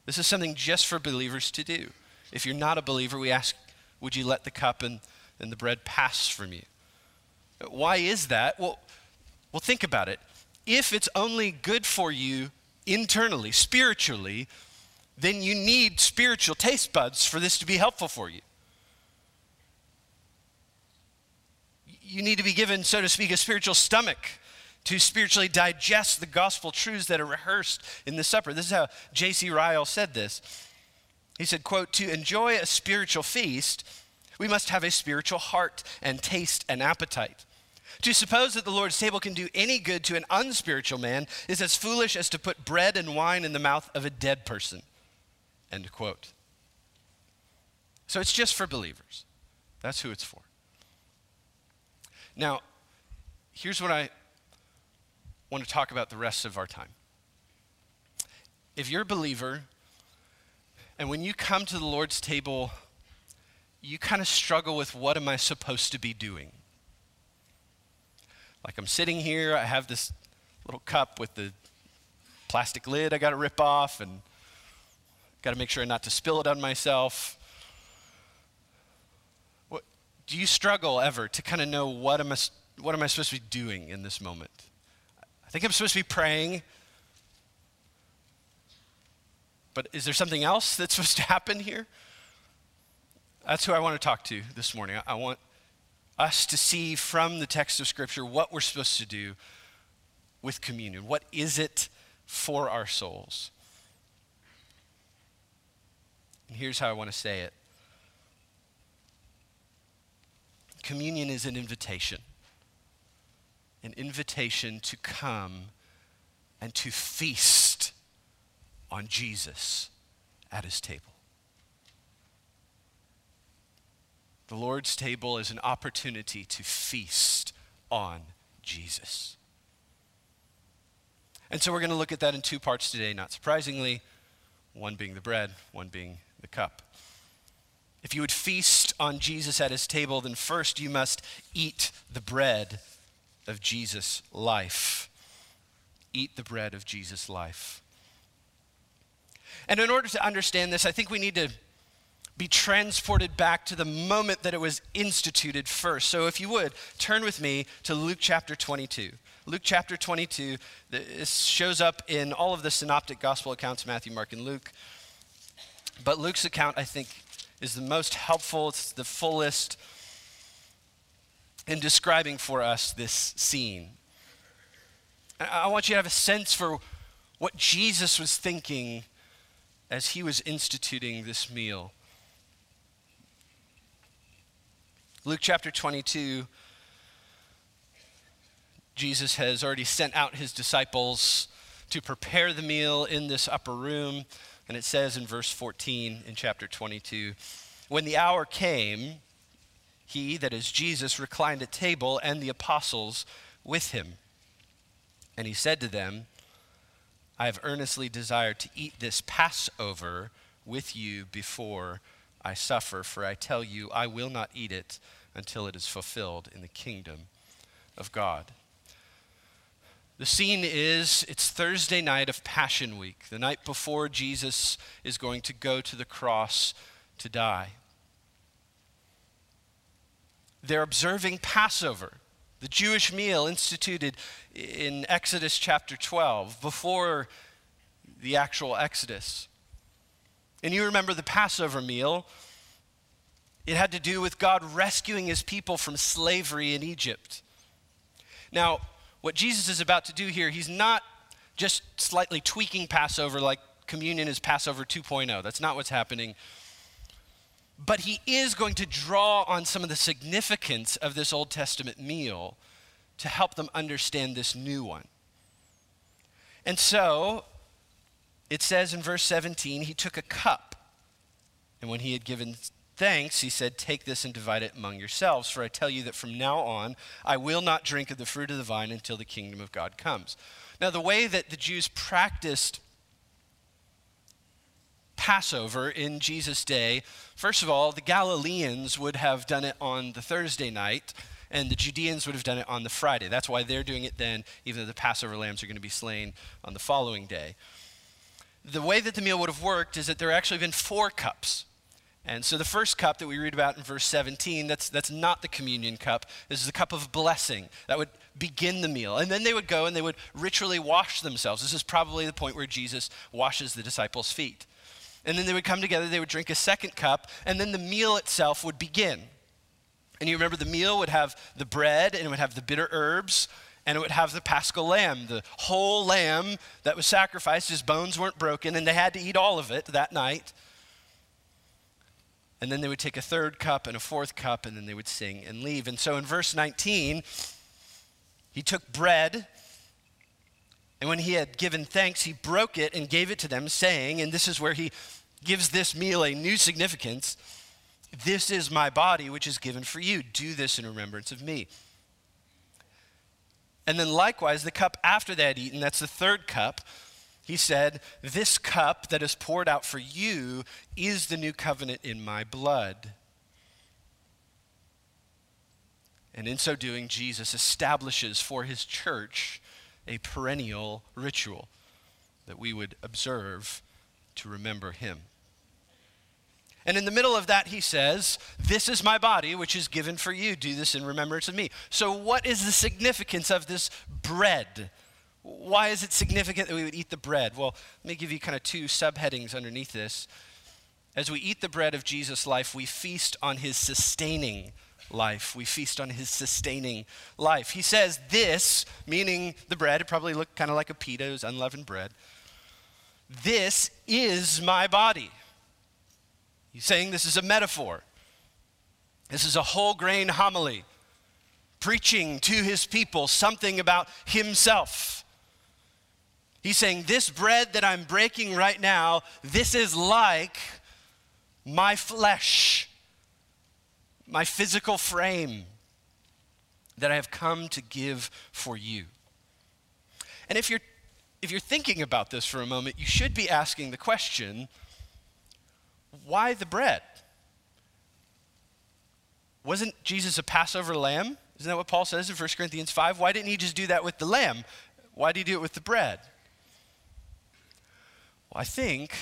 This 0.06 0.18
is 0.18 0.25
something 0.25 0.56
just 0.56 0.88
for 0.88 1.00
believers 1.00 1.51
to 1.51 1.65
do. 1.65 1.89
If 2.32 2.46
you're 2.46 2.56
not 2.56 2.77
a 2.77 2.82
believer, 2.82 3.20
we 3.20 3.30
ask, 3.30 3.56
would 4.00 4.15
you 4.15 4.25
let 4.25 4.46
the 4.46 4.51
cup 4.51 4.82
and, 4.82 5.01
and 5.38 5.51
the 5.51 5.58
bread 5.58 5.84
pass 5.84 6.30
from 6.30 6.53
you? 6.53 6.63
Why 7.70 7.98
is 7.98 8.27
that? 8.27 8.58
Well, 8.58 8.80
well, 9.51 9.60
think 9.60 9.84
about 9.84 10.10
it. 10.10 10.20
If 10.65 10.93
it's 10.93 11.10
only 11.15 11.51
good 11.51 11.86
for 11.86 12.12
you 12.12 12.51
internally, 12.86 13.51
spiritually, 13.51 14.48
then 15.17 15.41
you 15.41 15.55
need 15.55 16.00
spiritual 16.00 16.55
taste 16.55 16.93
buds 16.93 17.25
for 17.25 17.39
this 17.39 17.58
to 17.60 17.65
be 17.65 17.77
helpful 17.77 18.08
for 18.08 18.29
you. 18.29 18.41
You 22.01 22.22
need 22.22 22.38
to 22.38 22.43
be 22.43 22.53
given, 22.53 22.84
so 22.84 23.01
to 23.01 23.10
speak, 23.10 23.31
a 23.31 23.38
spiritual 23.38 23.75
stomach 23.75 24.17
to 24.84 25.00
spiritually 25.00 25.48
digest 25.48 26.20
the 26.20 26.25
gospel 26.25 26.72
truths 26.72 27.05
that 27.05 27.22
are 27.22 27.25
rehearsed 27.25 27.84
in 28.05 28.15
the 28.15 28.24
supper. 28.24 28.51
This 28.53 28.65
is 28.65 28.72
how 28.72 28.88
J.C. 29.13 29.50
Ryle 29.50 29.86
said 29.86 30.13
this. 30.13 30.41
He 31.38 31.46
said, 31.46 31.63
quote, 31.63 31.93
to 31.93 32.12
enjoy 32.12 32.55
a 32.55 32.65
spiritual 32.65 33.24
feast, 33.24 33.88
we 34.39 34.48
must 34.48 34.70
have 34.70 34.84
a 34.84 34.91
spiritual 34.91 35.39
heart 35.39 35.84
and 36.01 36.22
taste 36.22 36.65
and 36.67 36.81
appetite. 36.81 37.46
To 38.01 38.13
suppose 38.13 38.53
that 38.53 38.65
the 38.65 38.71
Lord's 38.71 38.98
table 38.98 39.19
can 39.19 39.33
do 39.33 39.48
any 39.53 39.79
good 39.79 40.03
to 40.05 40.15
an 40.15 40.25
unspiritual 40.29 41.00
man 41.00 41.27
is 41.48 41.62
as 41.62 41.75
foolish 41.75 42.15
as 42.15 42.29
to 42.29 42.39
put 42.39 42.65
bread 42.65 42.98
and 42.98 43.15
wine 43.15 43.45
in 43.45 43.53
the 43.53 43.60
mouth 43.60 43.89
of 43.93 44.05
a 44.05 44.10
dead 44.10 44.45
person. 44.45 44.81
End 45.71 45.91
quote. 45.91 46.33
So 48.07 48.19
it's 48.19 48.33
just 48.33 48.55
for 48.55 48.67
believers. 48.67 49.25
That's 49.81 50.01
who 50.01 50.12
it's 50.12 50.24
for. 50.24 50.41
Now, 52.36 52.62
here's 53.53 53.81
what 53.81 53.91
I 53.91 54.10
want 55.50 55.63
to 55.63 55.69
talk 55.69 55.91
about 55.91 56.10
the 56.10 56.17
rest 56.17 56.45
of 56.45 56.57
our 56.57 56.67
time. 56.67 56.89
If 58.75 58.89
you're 58.89 59.01
a 59.01 59.05
believer, 59.05 59.63
and 60.98 61.10
when 61.10 61.21
you 61.21 61.33
come 61.33 61.65
to 61.65 61.77
the 61.77 61.86
Lord's 61.86 62.21
table, 62.21 62.71
you 63.81 63.98
kind 63.98 64.21
of 64.21 64.27
struggle 64.27 64.77
with 64.77 64.95
what 64.95 65.17
am 65.17 65.27
I 65.27 65.36
supposed 65.36 65.91
to 65.91 66.00
be 66.00 66.13
doing? 66.13 66.51
Like 68.65 68.77
I'm 68.77 68.88
sitting 68.88 69.20
here, 69.20 69.56
I 69.56 69.63
have 69.63 69.88
this 69.88 70.13
little 70.65 70.82
cup 70.86 71.20
with 71.20 71.34
the 71.36 71.51
plastic 72.48 72.86
lid 72.86 73.13
I 73.13 73.18
got 73.18 73.30
to 73.30 73.38
rip 73.38 73.62
off, 73.62 74.01
and 74.01 74.22
got 75.41 75.51
to 75.53 75.58
make 75.58 75.70
sure 75.70 75.86
not 75.86 76.03
to 76.03 76.10
spill 76.10 76.39
it 76.41 76.48
on 76.48 76.60
myself. 76.62 77.38
What, 79.70 79.84
do 80.27 80.38
you 80.38 80.46
struggle 80.46 81.00
ever 81.00 81.27
to 81.27 81.41
kind 81.41 81.62
of 81.62 81.70
know 81.70 81.88
what 81.88 82.20
am 82.20 82.32
I, 82.32 82.36
what 82.80 82.94
am 82.94 83.01
I 83.01 83.08
supposed 83.08 83.30
to 83.30 83.38
be 83.38 83.46
doing 83.50 83.89
in 83.89 84.03
this 84.03 84.22
moment? 84.22 84.51
I 85.46 85.50
think 85.50 85.65
I'm 85.65 85.72
supposed 85.72 85.94
to 85.94 86.00
be 86.00 86.03
praying. 86.03 86.62
But 89.74 89.88
is 89.94 90.06
there 90.06 90.13
something 90.13 90.44
else 90.44 90.75
that's 90.75 90.96
supposed 90.96 91.18
to 91.18 91.24
happen 91.24 91.60
here? 91.60 91.88
That's 93.48 93.65
who 93.65 93.74
I 93.74 93.80
want 93.80 94.00
to 94.00 94.06
talk 94.06 94.24
to 94.25 94.41
this 94.56 94.75
morning. 94.75 95.00
I 95.08 95.15
want 95.15 95.39
us 96.22 96.46
to 96.46 96.56
see 96.56 96.94
from 96.94 97.40
the 97.40 97.48
text 97.48 97.80
of 97.80 97.88
Scripture 97.88 98.24
what 98.24 98.54
we're 98.54 98.62
supposed 98.62 98.98
to 99.00 99.08
do 99.08 99.34
with 100.44 100.62
communion. 100.62 101.08
What 101.08 101.24
is 101.32 101.58
it 101.58 101.90
for 102.28 102.70
our 102.70 102.86
souls? 102.86 103.50
And 106.48 106.58
here's 106.58 106.78
how 106.78 106.90
I 106.90 106.94
want 106.94 107.12
to 107.12 107.18
say 107.18 107.42
it 107.42 107.54
communion 110.84 111.30
is 111.30 111.46
an 111.46 111.56
invitation 111.56 112.20
an 113.84 113.94
invitation 113.98 114.80
to 114.80 114.98
come 114.98 115.70
and 116.60 116.75
to 116.75 116.92
feast 116.92 117.94
on 118.92 119.08
Jesus 119.08 119.90
at 120.51 120.66
his 120.66 120.80
table. 120.80 121.11
The 124.51 124.58
Lord's 124.58 124.98
table 124.98 125.38
is 125.38 125.50
an 125.50 125.62
opportunity 125.63 126.43
to 126.43 126.62
feast 126.62 127.53
on 127.89 128.20
Jesus. 128.62 129.38
And 131.50 131.62
so 131.62 131.72
we're 131.72 131.79
going 131.79 131.91
to 131.91 131.96
look 131.96 132.12
at 132.12 132.20
that 132.20 132.36
in 132.36 132.41
two 132.41 132.60
parts 132.60 132.91
today, 132.91 133.13
not 133.13 133.31
surprisingly, 133.31 134.01
one 134.74 134.96
being 134.96 135.13
the 135.13 135.22
bread, 135.22 135.51
one 135.72 135.88
being 135.88 136.17
the 136.41 136.50
cup. 136.50 136.81
If 138.03 138.13
you 138.13 138.20
would 138.20 138.29
feast 138.29 138.93
on 139.00 139.20
Jesus 139.20 139.62
at 139.62 139.72
his 139.72 139.88
table, 139.88 140.20
then 140.20 140.36
first 140.36 140.81
you 140.81 140.89
must 140.89 141.25
eat 141.53 141.93
the 142.12 142.20
bread 142.20 142.81
of 143.48 143.62
Jesus' 143.62 144.22
life. 144.34 145.10
Eat 146.13 146.36
the 146.36 146.43
bread 146.43 146.74
of 146.74 146.84
Jesus' 146.84 147.29
life. 147.29 147.81
And 149.70 149.79
in 149.79 149.89
order 149.89 150.10
to 150.10 150.25
understand 150.25 150.74
this, 150.74 150.86
I 150.86 150.91
think 150.91 151.10
we 151.10 151.20
need 151.20 151.36
to 151.36 151.51
be 152.38 152.48
transported 152.48 153.38
back 153.38 153.66
to 153.68 153.76
the 153.76 153.86
moment 153.86 154.44
that 154.44 154.54
it 154.54 154.60
was 154.60 154.82
instituted 154.94 155.68
first. 155.68 156.08
So 156.08 156.28
if 156.28 156.40
you 156.40 156.50
would, 156.50 156.74
turn 156.98 157.24
with 157.24 157.40
me 157.42 157.66
to 157.84 157.94
Luke 157.94 158.18
chapter 158.20 158.56
22. 158.56 159.12
Luke 159.46 159.62
chapter 159.64 159.98
22 159.98 160.58
this 160.90 161.36
shows 161.36 161.82
up 161.82 162.04
in 162.08 162.32
all 162.32 162.54
of 162.54 162.64
the 162.64 162.72
synoptic 162.72 163.20
gospel 163.20 163.52
accounts 163.52 163.86
Matthew, 163.86 164.12
Mark, 164.12 164.34
and 164.34 164.42
Luke. 164.42 164.72
But 166.04 166.20
Luke's 166.20 166.46
account, 166.46 166.78
I 166.78 166.84
think, 166.84 167.08
is 167.60 167.76
the 167.76 167.82
most 167.82 168.16
helpful, 168.16 168.70
it's 168.70 168.92
the 168.92 169.04
fullest 169.04 169.78
in 171.68 171.80
describing 171.80 172.38
for 172.38 172.62
us 172.62 172.92
this 172.92 173.34
scene. 173.36 173.92
I 175.40 175.68
want 175.68 175.90
you 175.90 175.94
to 175.94 175.98
have 175.98 176.06
a 176.06 176.10
sense 176.10 176.54
for 176.54 176.78
what 177.40 177.56
Jesus 177.56 178.20
was 178.20 178.38
thinking 178.38 179.04
as 179.90 180.10
he 180.10 180.24
was 180.24 180.42
instituting 180.42 181.24
this 181.24 181.52
meal. 181.52 181.92
Luke 185.24 185.40
chapter 185.40 185.70
22, 185.70 186.48
Jesus 188.96 189.36
has 189.36 189.63
already 189.63 189.84
sent 189.84 190.16
out 190.16 190.34
his 190.34 190.51
disciples 190.51 191.48
to 191.92 192.01
prepare 192.01 192.54
the 192.54 192.63
meal 192.63 193.06
in 193.06 193.28
this 193.28 193.48
upper 193.48 193.75
room. 193.75 194.25
And 194.68 194.75
it 194.75 194.84
says 194.84 195.18
in 195.18 195.28
verse 195.28 195.51
14 195.51 196.24
in 196.25 196.34
chapter 196.34 196.68
22 196.68 197.34
When 197.88 198.04
the 198.04 198.18
hour 198.18 198.46
came, 198.46 199.18
he, 200.08 200.38
that 200.38 200.54
is 200.54 200.72
Jesus, 200.72 201.20
reclined 201.20 201.62
at 201.62 201.72
table 201.72 202.20
and 202.24 202.42
the 202.42 202.50
apostles 202.50 203.24
with 203.63 203.92
him. 203.92 204.13
And 205.38 205.46
he 205.46 205.54
said 205.54 205.80
to 205.82 205.88
them, 205.88 206.25
I 207.38 207.46
have 207.46 207.60
earnestly 207.62 208.10
desired 208.10 208.58
to 208.62 208.70
eat 208.75 208.96
this 209.00 209.22
Passover 209.22 210.32
with 210.66 210.96
you 210.96 211.25
before 211.25 212.01
I 212.43 212.53
suffer, 212.53 213.03
for 213.03 213.25
I 213.25 213.36
tell 213.36 213.63
you, 213.63 213.89
I 213.91 214.07
will 214.07 214.29
not 214.29 214.50
eat 214.53 214.71
it 214.71 215.00
until 215.36 215.67
it 215.67 215.75
is 215.75 215.88
fulfilled 215.88 216.50
in 216.53 216.62
the 216.62 216.67
kingdom 216.67 217.27
of 217.98 218.12
God. 218.12 218.45
The 220.17 220.25
scene 220.25 220.63
is 220.63 221.25
it's 221.27 221.50
Thursday 221.50 222.01
night 222.01 222.29
of 222.29 222.43
Passion 222.43 222.98
Week, 222.98 223.25
the 223.29 223.39
night 223.39 223.65
before 223.65 224.10
Jesus 224.10 224.77
is 225.03 225.17
going 225.17 225.41
to 225.41 225.53
go 225.53 225.81
to 225.81 225.95
the 225.95 226.05
cross 226.05 226.74
to 227.17 227.29
die 227.29 227.69
they're 230.63 230.81
observing 230.81 231.39
Passover, 231.39 232.13
the 232.60 232.67
Jewish 232.67 233.12
meal 233.12 233.48
instituted 233.48 234.15
in 234.53 235.05
Exodus 235.10 235.57
chapter 235.57 235.98
12, 235.98 236.62
before 236.62 237.27
the 238.21 238.36
actual 238.36 238.75
Exodus. 238.75 239.48
And 240.63 240.74
you 240.74 240.86
remember 240.86 241.13
the 241.13 241.24
Passover 241.24 241.82
meal, 241.82 242.25
it 243.65 243.75
had 243.75 243.91
to 243.91 244.00
do 244.00 244.22
with 244.22 244.39
God 244.39 244.63
rescuing 244.63 245.27
his 245.27 245.44
people 245.44 245.77
from 245.77 245.98
slavery 245.98 246.74
in 246.74 246.84
Egypt. 246.84 247.41
Now, 248.51 248.80
what 249.22 249.36
Jesus 249.36 249.70
is 249.70 249.82
about 249.82 250.06
to 250.06 250.13
do 250.13 250.27
here, 250.27 250.50
he's 250.50 250.70
not 250.70 251.03
just 251.56 251.84
slightly 252.00 252.41
tweaking 252.41 252.88
Passover 252.88 253.39
like 253.39 253.60
communion 253.88 254.27
is 254.27 254.39
Passover 254.39 254.84
2.0. 254.84 255.44
That's 255.44 255.62
not 255.62 255.75
what's 255.75 255.89
happening 255.89 256.36
but 257.84 258.01
he 258.01 258.20
is 258.27 258.53
going 258.53 258.75
to 258.75 258.86
draw 258.86 259.44
on 259.44 259.65
some 259.65 259.84
of 259.84 259.89
the 259.89 259.96
significance 259.96 260.98
of 260.98 261.15
this 261.15 261.34
Old 261.34 261.50
Testament 261.50 262.00
meal 262.00 262.58
to 263.18 263.27
help 263.27 263.56
them 263.56 263.70
understand 263.74 264.36
this 264.36 264.56
new 264.56 264.84
one. 264.84 265.08
And 266.65 266.77
so 266.77 267.46
it 268.51 268.62
says 268.62 268.93
in 268.93 269.01
verse 269.01 269.24
17, 269.24 269.84
he 269.84 269.93
took 269.93 270.17
a 270.17 270.22
cup, 270.22 270.75
and 271.81 271.89
when 271.89 272.01
he 272.01 272.12
had 272.12 272.25
given 272.25 272.58
thanks, 272.98 273.39
he 273.39 273.50
said, 273.50 273.77
Take 273.77 274.03
this 274.03 274.25
and 274.25 274.34
divide 274.34 274.62
it 274.62 274.74
among 274.75 275.00
yourselves, 275.00 275.50
for 275.50 275.63
I 275.63 275.70
tell 275.70 275.89
you 275.89 276.03
that 276.03 276.15
from 276.15 276.38
now 276.38 276.60
on 276.60 276.98
I 277.24 277.38
will 277.38 277.62
not 277.62 277.86
drink 277.86 278.12
of 278.12 278.17
the 278.17 278.25
fruit 278.25 278.51
of 278.51 278.58
the 278.58 278.63
vine 278.63 278.91
until 278.91 279.15
the 279.15 279.24
kingdom 279.24 279.62
of 279.62 279.72
God 279.72 279.98
comes. 279.98 280.36
Now, 280.81 280.89
the 280.89 281.00
way 281.00 281.27
that 281.27 281.50
the 281.50 281.55
Jews 281.55 281.88
practiced 281.88 282.81
Passover 285.15 285.89
in 285.89 286.20
Jesus' 286.20 286.65
day, 286.65 287.03
first 287.38 287.63
of 287.63 287.70
all, 287.70 287.93
the 287.93 288.01
Galileans 288.01 289.00
would 289.00 289.15
have 289.15 289.48
done 289.48 289.63
it 289.63 289.77
on 289.79 290.12
the 290.12 290.22
Thursday 290.22 290.70
night, 290.70 291.13
and 291.50 291.70
the 291.70 291.75
Judeans 291.77 292.25
would 292.25 292.36
have 292.36 292.43
done 292.43 292.58
it 292.58 292.67
on 292.67 292.84
the 292.84 292.89
Friday. 292.89 293.29
That's 293.29 293.48
why 293.48 293.63
they're 293.63 293.81
doing 293.81 294.03
it 294.03 294.17
then, 294.17 294.43
even 294.65 294.81
though 294.81 294.88
the 294.88 294.93
Passover 294.93 295.38
lambs 295.38 295.63
are 295.63 295.67
going 295.67 295.75
to 295.75 295.81
be 295.81 295.88
slain 295.88 296.34
on 296.65 296.74
the 296.74 296.79
following 296.79 297.27
day. 297.27 297.55
The 298.63 298.82
way 298.82 299.00
that 299.00 299.15
the 299.15 299.22
meal 299.22 299.39
would 299.39 299.50
have 299.50 299.62
worked 299.62 299.98
is 299.98 300.08
that 300.08 300.20
there 300.20 300.32
actually 300.32 300.60
been 300.60 300.72
four 300.72 301.10
cups. 301.10 301.65
And 302.24 302.46
so 302.46 302.58
the 302.58 302.65
first 302.65 302.98
cup 302.98 303.18
that 303.18 303.27
we 303.27 303.39
read 303.39 303.53
about 303.53 303.77
in 303.77 303.84
verse 303.84 304.06
17, 304.06 304.68
that's, 304.68 304.89
that's 304.89 305.10
not 305.10 305.41
the 305.41 305.48
communion 305.48 305.98
cup. 305.98 306.27
This 306.50 306.60
is 306.60 306.68
the 306.68 306.72
cup 306.72 306.94
of 306.94 307.12
blessing 307.12 307.68
that 307.88 307.98
would 307.98 308.10
begin 308.38 308.82
the 308.82 308.88
meal. 308.88 309.18
And 309.18 309.32
then 309.32 309.44
they 309.44 309.53
would 309.53 309.68
go 309.68 309.88
and 309.88 309.96
they 309.96 310.03
would 310.03 310.15
ritually 310.36 310.77
wash 310.77 311.22
themselves. 311.22 311.63
This 311.63 311.74
is 311.74 311.82
probably 311.82 312.27
the 312.27 312.34
point 312.34 312.56
where 312.56 312.68
Jesus 312.68 313.10
washes 313.32 313.74
the 313.74 313.82
disciples' 313.82 314.32
feet. 314.32 314.68
And 315.25 315.38
then 315.38 315.46
they 315.46 315.53
would 315.53 315.63
come 315.63 315.82
together, 315.82 316.08
they 316.08 316.20
would 316.20 316.30
drink 316.30 316.50
a 316.50 316.56
second 316.56 316.96
cup, 316.96 317.27
and 317.46 317.60
then 317.60 317.72
the 317.72 317.77
meal 317.77 318.18
itself 318.18 318.63
would 318.63 318.77
begin. 318.77 319.22
And 320.20 320.30
you 320.30 320.36
remember 320.36 320.58
the 320.58 320.65
meal 320.65 321.00
would 321.00 321.10
have 321.10 321.36
the 321.58 321.65
bread 321.65 322.13
and 322.13 322.25
it 322.25 322.30
would 322.30 322.39
have 322.39 322.53
the 322.53 322.62
bitter 322.62 322.88
herbs, 322.91 323.48
and 323.86 323.96
it 323.96 324.02
would 324.02 324.12
have 324.12 324.34
the 324.34 324.42
paschal 324.42 324.88
lamb, 324.88 325.28
the 325.28 325.44
whole 325.58 326.06
lamb 326.06 326.58
that 326.84 326.96
was 326.96 327.06
sacrificed. 327.08 327.70
His 327.70 327.82
bones 327.82 328.20
weren't 328.20 328.38
broken, 328.38 328.76
and 328.76 328.86
they 328.86 328.94
had 328.94 329.14
to 329.14 329.20
eat 329.20 329.36
all 329.36 329.60
of 329.60 329.72
it 329.72 329.86
that 329.86 330.12
night. 330.12 330.54
And 332.62 332.72
then 332.72 332.82
they 332.82 332.88
would 332.88 333.00
take 333.00 333.18
a 333.18 333.22
third 333.22 333.58
cup 333.58 333.88
and 333.88 333.98
a 333.98 334.00
fourth 334.00 334.36
cup, 334.36 334.66
and 334.66 334.78
then 334.78 334.86
they 334.86 334.94
would 334.94 335.08
sing 335.08 335.44
and 335.46 335.64
leave. 335.64 335.88
And 335.88 336.00
so 336.00 336.16
in 336.18 336.26
verse 336.26 336.56
19, 336.56 337.24
he 338.52 338.62
took 338.62 338.92
bread, 338.92 339.48
and 341.00 341.10
when 341.10 341.20
he 341.20 341.34
had 341.34 341.58
given 341.58 341.84
thanks, 341.84 342.24
he 342.24 342.34
broke 342.34 342.78
it 342.78 342.94
and 342.94 343.10
gave 343.10 343.32
it 343.32 343.40
to 343.40 343.48
them, 343.48 343.68
saying, 343.68 344.22
and 344.22 344.32
this 344.32 344.48
is 344.48 344.62
where 344.62 344.74
he 344.74 344.92
gives 345.44 345.70
this 345.70 345.96
meal 345.96 346.24
a 346.24 346.36
new 346.36 346.56
significance 346.56 347.36
This 348.26 348.52
is 348.52 348.70
my 348.70 348.90
body, 348.90 349.30
which 349.30 349.48
is 349.48 349.58
given 349.58 349.84
for 349.84 350.02
you. 350.02 350.22
Do 350.22 350.54
this 350.54 350.78
in 350.78 350.86
remembrance 350.86 351.32
of 351.32 351.42
me. 351.42 351.68
And 353.91 354.00
then 354.00 354.13
likewise, 354.13 354.63
the 354.63 354.71
cup 354.71 354.95
after 355.03 355.36
they 355.36 355.43
had 355.43 355.60
eaten, 355.60 355.81
that's 355.81 356.00
the 356.00 356.07
third 356.07 356.48
cup, 356.48 356.79
he 357.43 357.57
said, 357.57 358.00
This 358.21 358.57
cup 358.57 359.10
that 359.10 359.21
is 359.21 359.36
poured 359.36 359.67
out 359.67 359.83
for 359.83 360.00
you 360.00 360.63
is 360.95 361.25
the 361.25 361.36
new 361.36 361.51
covenant 361.51 362.00
in 362.01 362.24
my 362.24 362.45
blood. 362.45 363.12
And 366.33 366.48
in 366.48 366.57
so 366.57 366.77
doing, 366.77 367.10
Jesus 367.10 367.53
establishes 367.53 368.39
for 368.39 368.63
his 368.63 368.86
church 368.86 369.62
a 370.07 370.19
perennial 370.19 371.03
ritual 371.13 371.67
that 372.45 372.57
we 372.57 372.71
would 372.71 372.95
observe 373.03 373.81
to 374.36 374.48
remember 374.48 374.93
him. 374.93 375.24
And 376.86 376.98
in 376.98 377.06
the 377.06 377.12
middle 377.12 377.36
of 377.36 377.48
that, 377.48 377.68
he 377.68 377.80
says, 377.80 378.40
This 378.60 378.90
is 378.90 379.04
my 379.04 379.18
body, 379.18 379.54
which 379.54 379.76
is 379.76 379.88
given 379.88 380.18
for 380.18 380.32
you. 380.32 380.56
Do 380.56 380.74
this 380.74 380.96
in 380.96 381.06
remembrance 381.06 381.48
of 381.48 381.56
me. 381.56 381.70
So, 381.90 382.12
what 382.12 382.46
is 382.46 382.66
the 382.66 382.72
significance 382.72 383.52
of 383.52 383.68
this 383.68 383.90
bread? 384.24 384.90
Why 385.44 385.90
is 385.90 386.04
it 386.04 386.12
significant 386.12 386.68
that 386.68 386.76
we 386.76 386.84
would 386.84 386.96
eat 386.96 387.10
the 387.10 387.18
bread? 387.18 387.56
Well, 387.56 387.76
let 388.04 388.10
me 388.10 388.16
give 388.16 388.32
you 388.32 388.40
kind 388.40 388.56
of 388.56 388.64
two 388.64 388.86
subheadings 388.86 389.56
underneath 389.56 389.92
this. 389.92 390.28
As 391.16 391.30
we 391.30 391.40
eat 391.40 391.62
the 391.62 391.70
bread 391.70 391.94
of 391.94 392.04
Jesus' 392.04 392.48
life, 392.48 392.74
we 392.74 392.86
feast 392.86 393.38
on 393.44 393.58
his 393.58 393.76
sustaining 393.76 394.72
life. 395.10 395.56
We 395.56 395.66
feast 395.66 396.00
on 396.00 396.12
his 396.12 396.30
sustaining 396.30 397.06
life. 397.38 397.72
He 397.72 397.82
says, 397.82 398.20
This, 398.30 398.86
meaning 399.06 399.54
the 399.68 399.76
bread, 399.76 400.02
it 400.02 400.08
probably 400.08 400.34
looked 400.34 400.56
kind 400.56 400.72
of 400.72 400.76
like 400.76 400.90
a 400.90 400.96
pita, 400.96 401.26
it 401.26 401.32
was 401.32 401.44
unleavened 401.44 401.86
bread. 401.86 402.12
This 403.44 403.92
is 404.08 404.62
my 404.62 404.88
body 404.88 405.32
He's 406.72 406.86
saying 406.86 407.12
this 407.12 407.25
is 407.25 407.38
a 407.38 407.42
metaphor. 407.42 408.04
This 409.30 409.46
is 409.46 409.56
a 409.56 409.63
whole 409.63 409.94
grain 409.94 410.28
homily, 410.28 410.84
preaching 411.80 412.40
to 412.42 412.54
his 412.54 412.86
people 412.86 413.28
something 413.28 413.80
about 413.80 414.08
himself. 414.25 415.24
He's 416.62 416.78
saying, 416.78 417.04
This 417.08 417.30
bread 417.30 417.74
that 417.74 417.84
I'm 417.84 418.04
breaking 418.04 418.56
right 418.56 418.80
now, 418.80 419.22
this 419.44 419.74
is 419.74 419.96
like 419.96 420.58
my 421.66 421.96
flesh, 421.96 422.90
my 424.28 424.46
physical 424.46 424.98
frame 424.98 425.63
that 426.98 427.12
I 427.12 427.16
have 427.16 427.32
come 427.32 427.68
to 427.70 427.82
give 427.82 428.30
for 428.51 428.78
you. 428.78 429.06
And 430.50 430.58
if 430.58 430.70
you're, 430.70 430.82
if 431.42 431.51
you're 431.51 431.60
thinking 431.60 432.01
about 432.01 432.30
this 432.30 432.46
for 432.46 432.62
a 432.62 432.66
moment, 432.66 433.00
you 433.00 433.06
should 433.06 433.34
be 433.34 433.50
asking 433.50 433.92
the 433.92 433.98
question 433.98 434.68
why 436.25 436.53
the 436.53 436.65
bread? 436.65 437.01
Wasn't 439.63 439.94
Jesus 440.03 440.38
a 440.38 440.44
Passover 440.44 440.96
lamb? 440.96 441.38
Isn't 441.60 441.70
that 441.70 441.77
what 441.77 441.88
Paul 441.88 442.06
says 442.06 442.30
in 442.30 442.36
1 442.36 442.50
Corinthians 442.58 442.91
5? 442.91 443.20
Why 443.20 443.32
didn't 443.32 443.48
he 443.48 443.58
just 443.58 443.75
do 443.75 443.88
that 443.88 444.03
with 444.03 444.18
the 444.18 444.25
lamb? 444.25 444.63
Why 445.13 445.32
did 445.32 445.41
he 445.41 445.44
do 445.44 445.53
it 445.53 445.62
with 445.62 445.74
the 445.74 445.82
bread? 445.82 446.20
Well, 448.51 448.62
I 448.62 448.63
think 448.63 449.13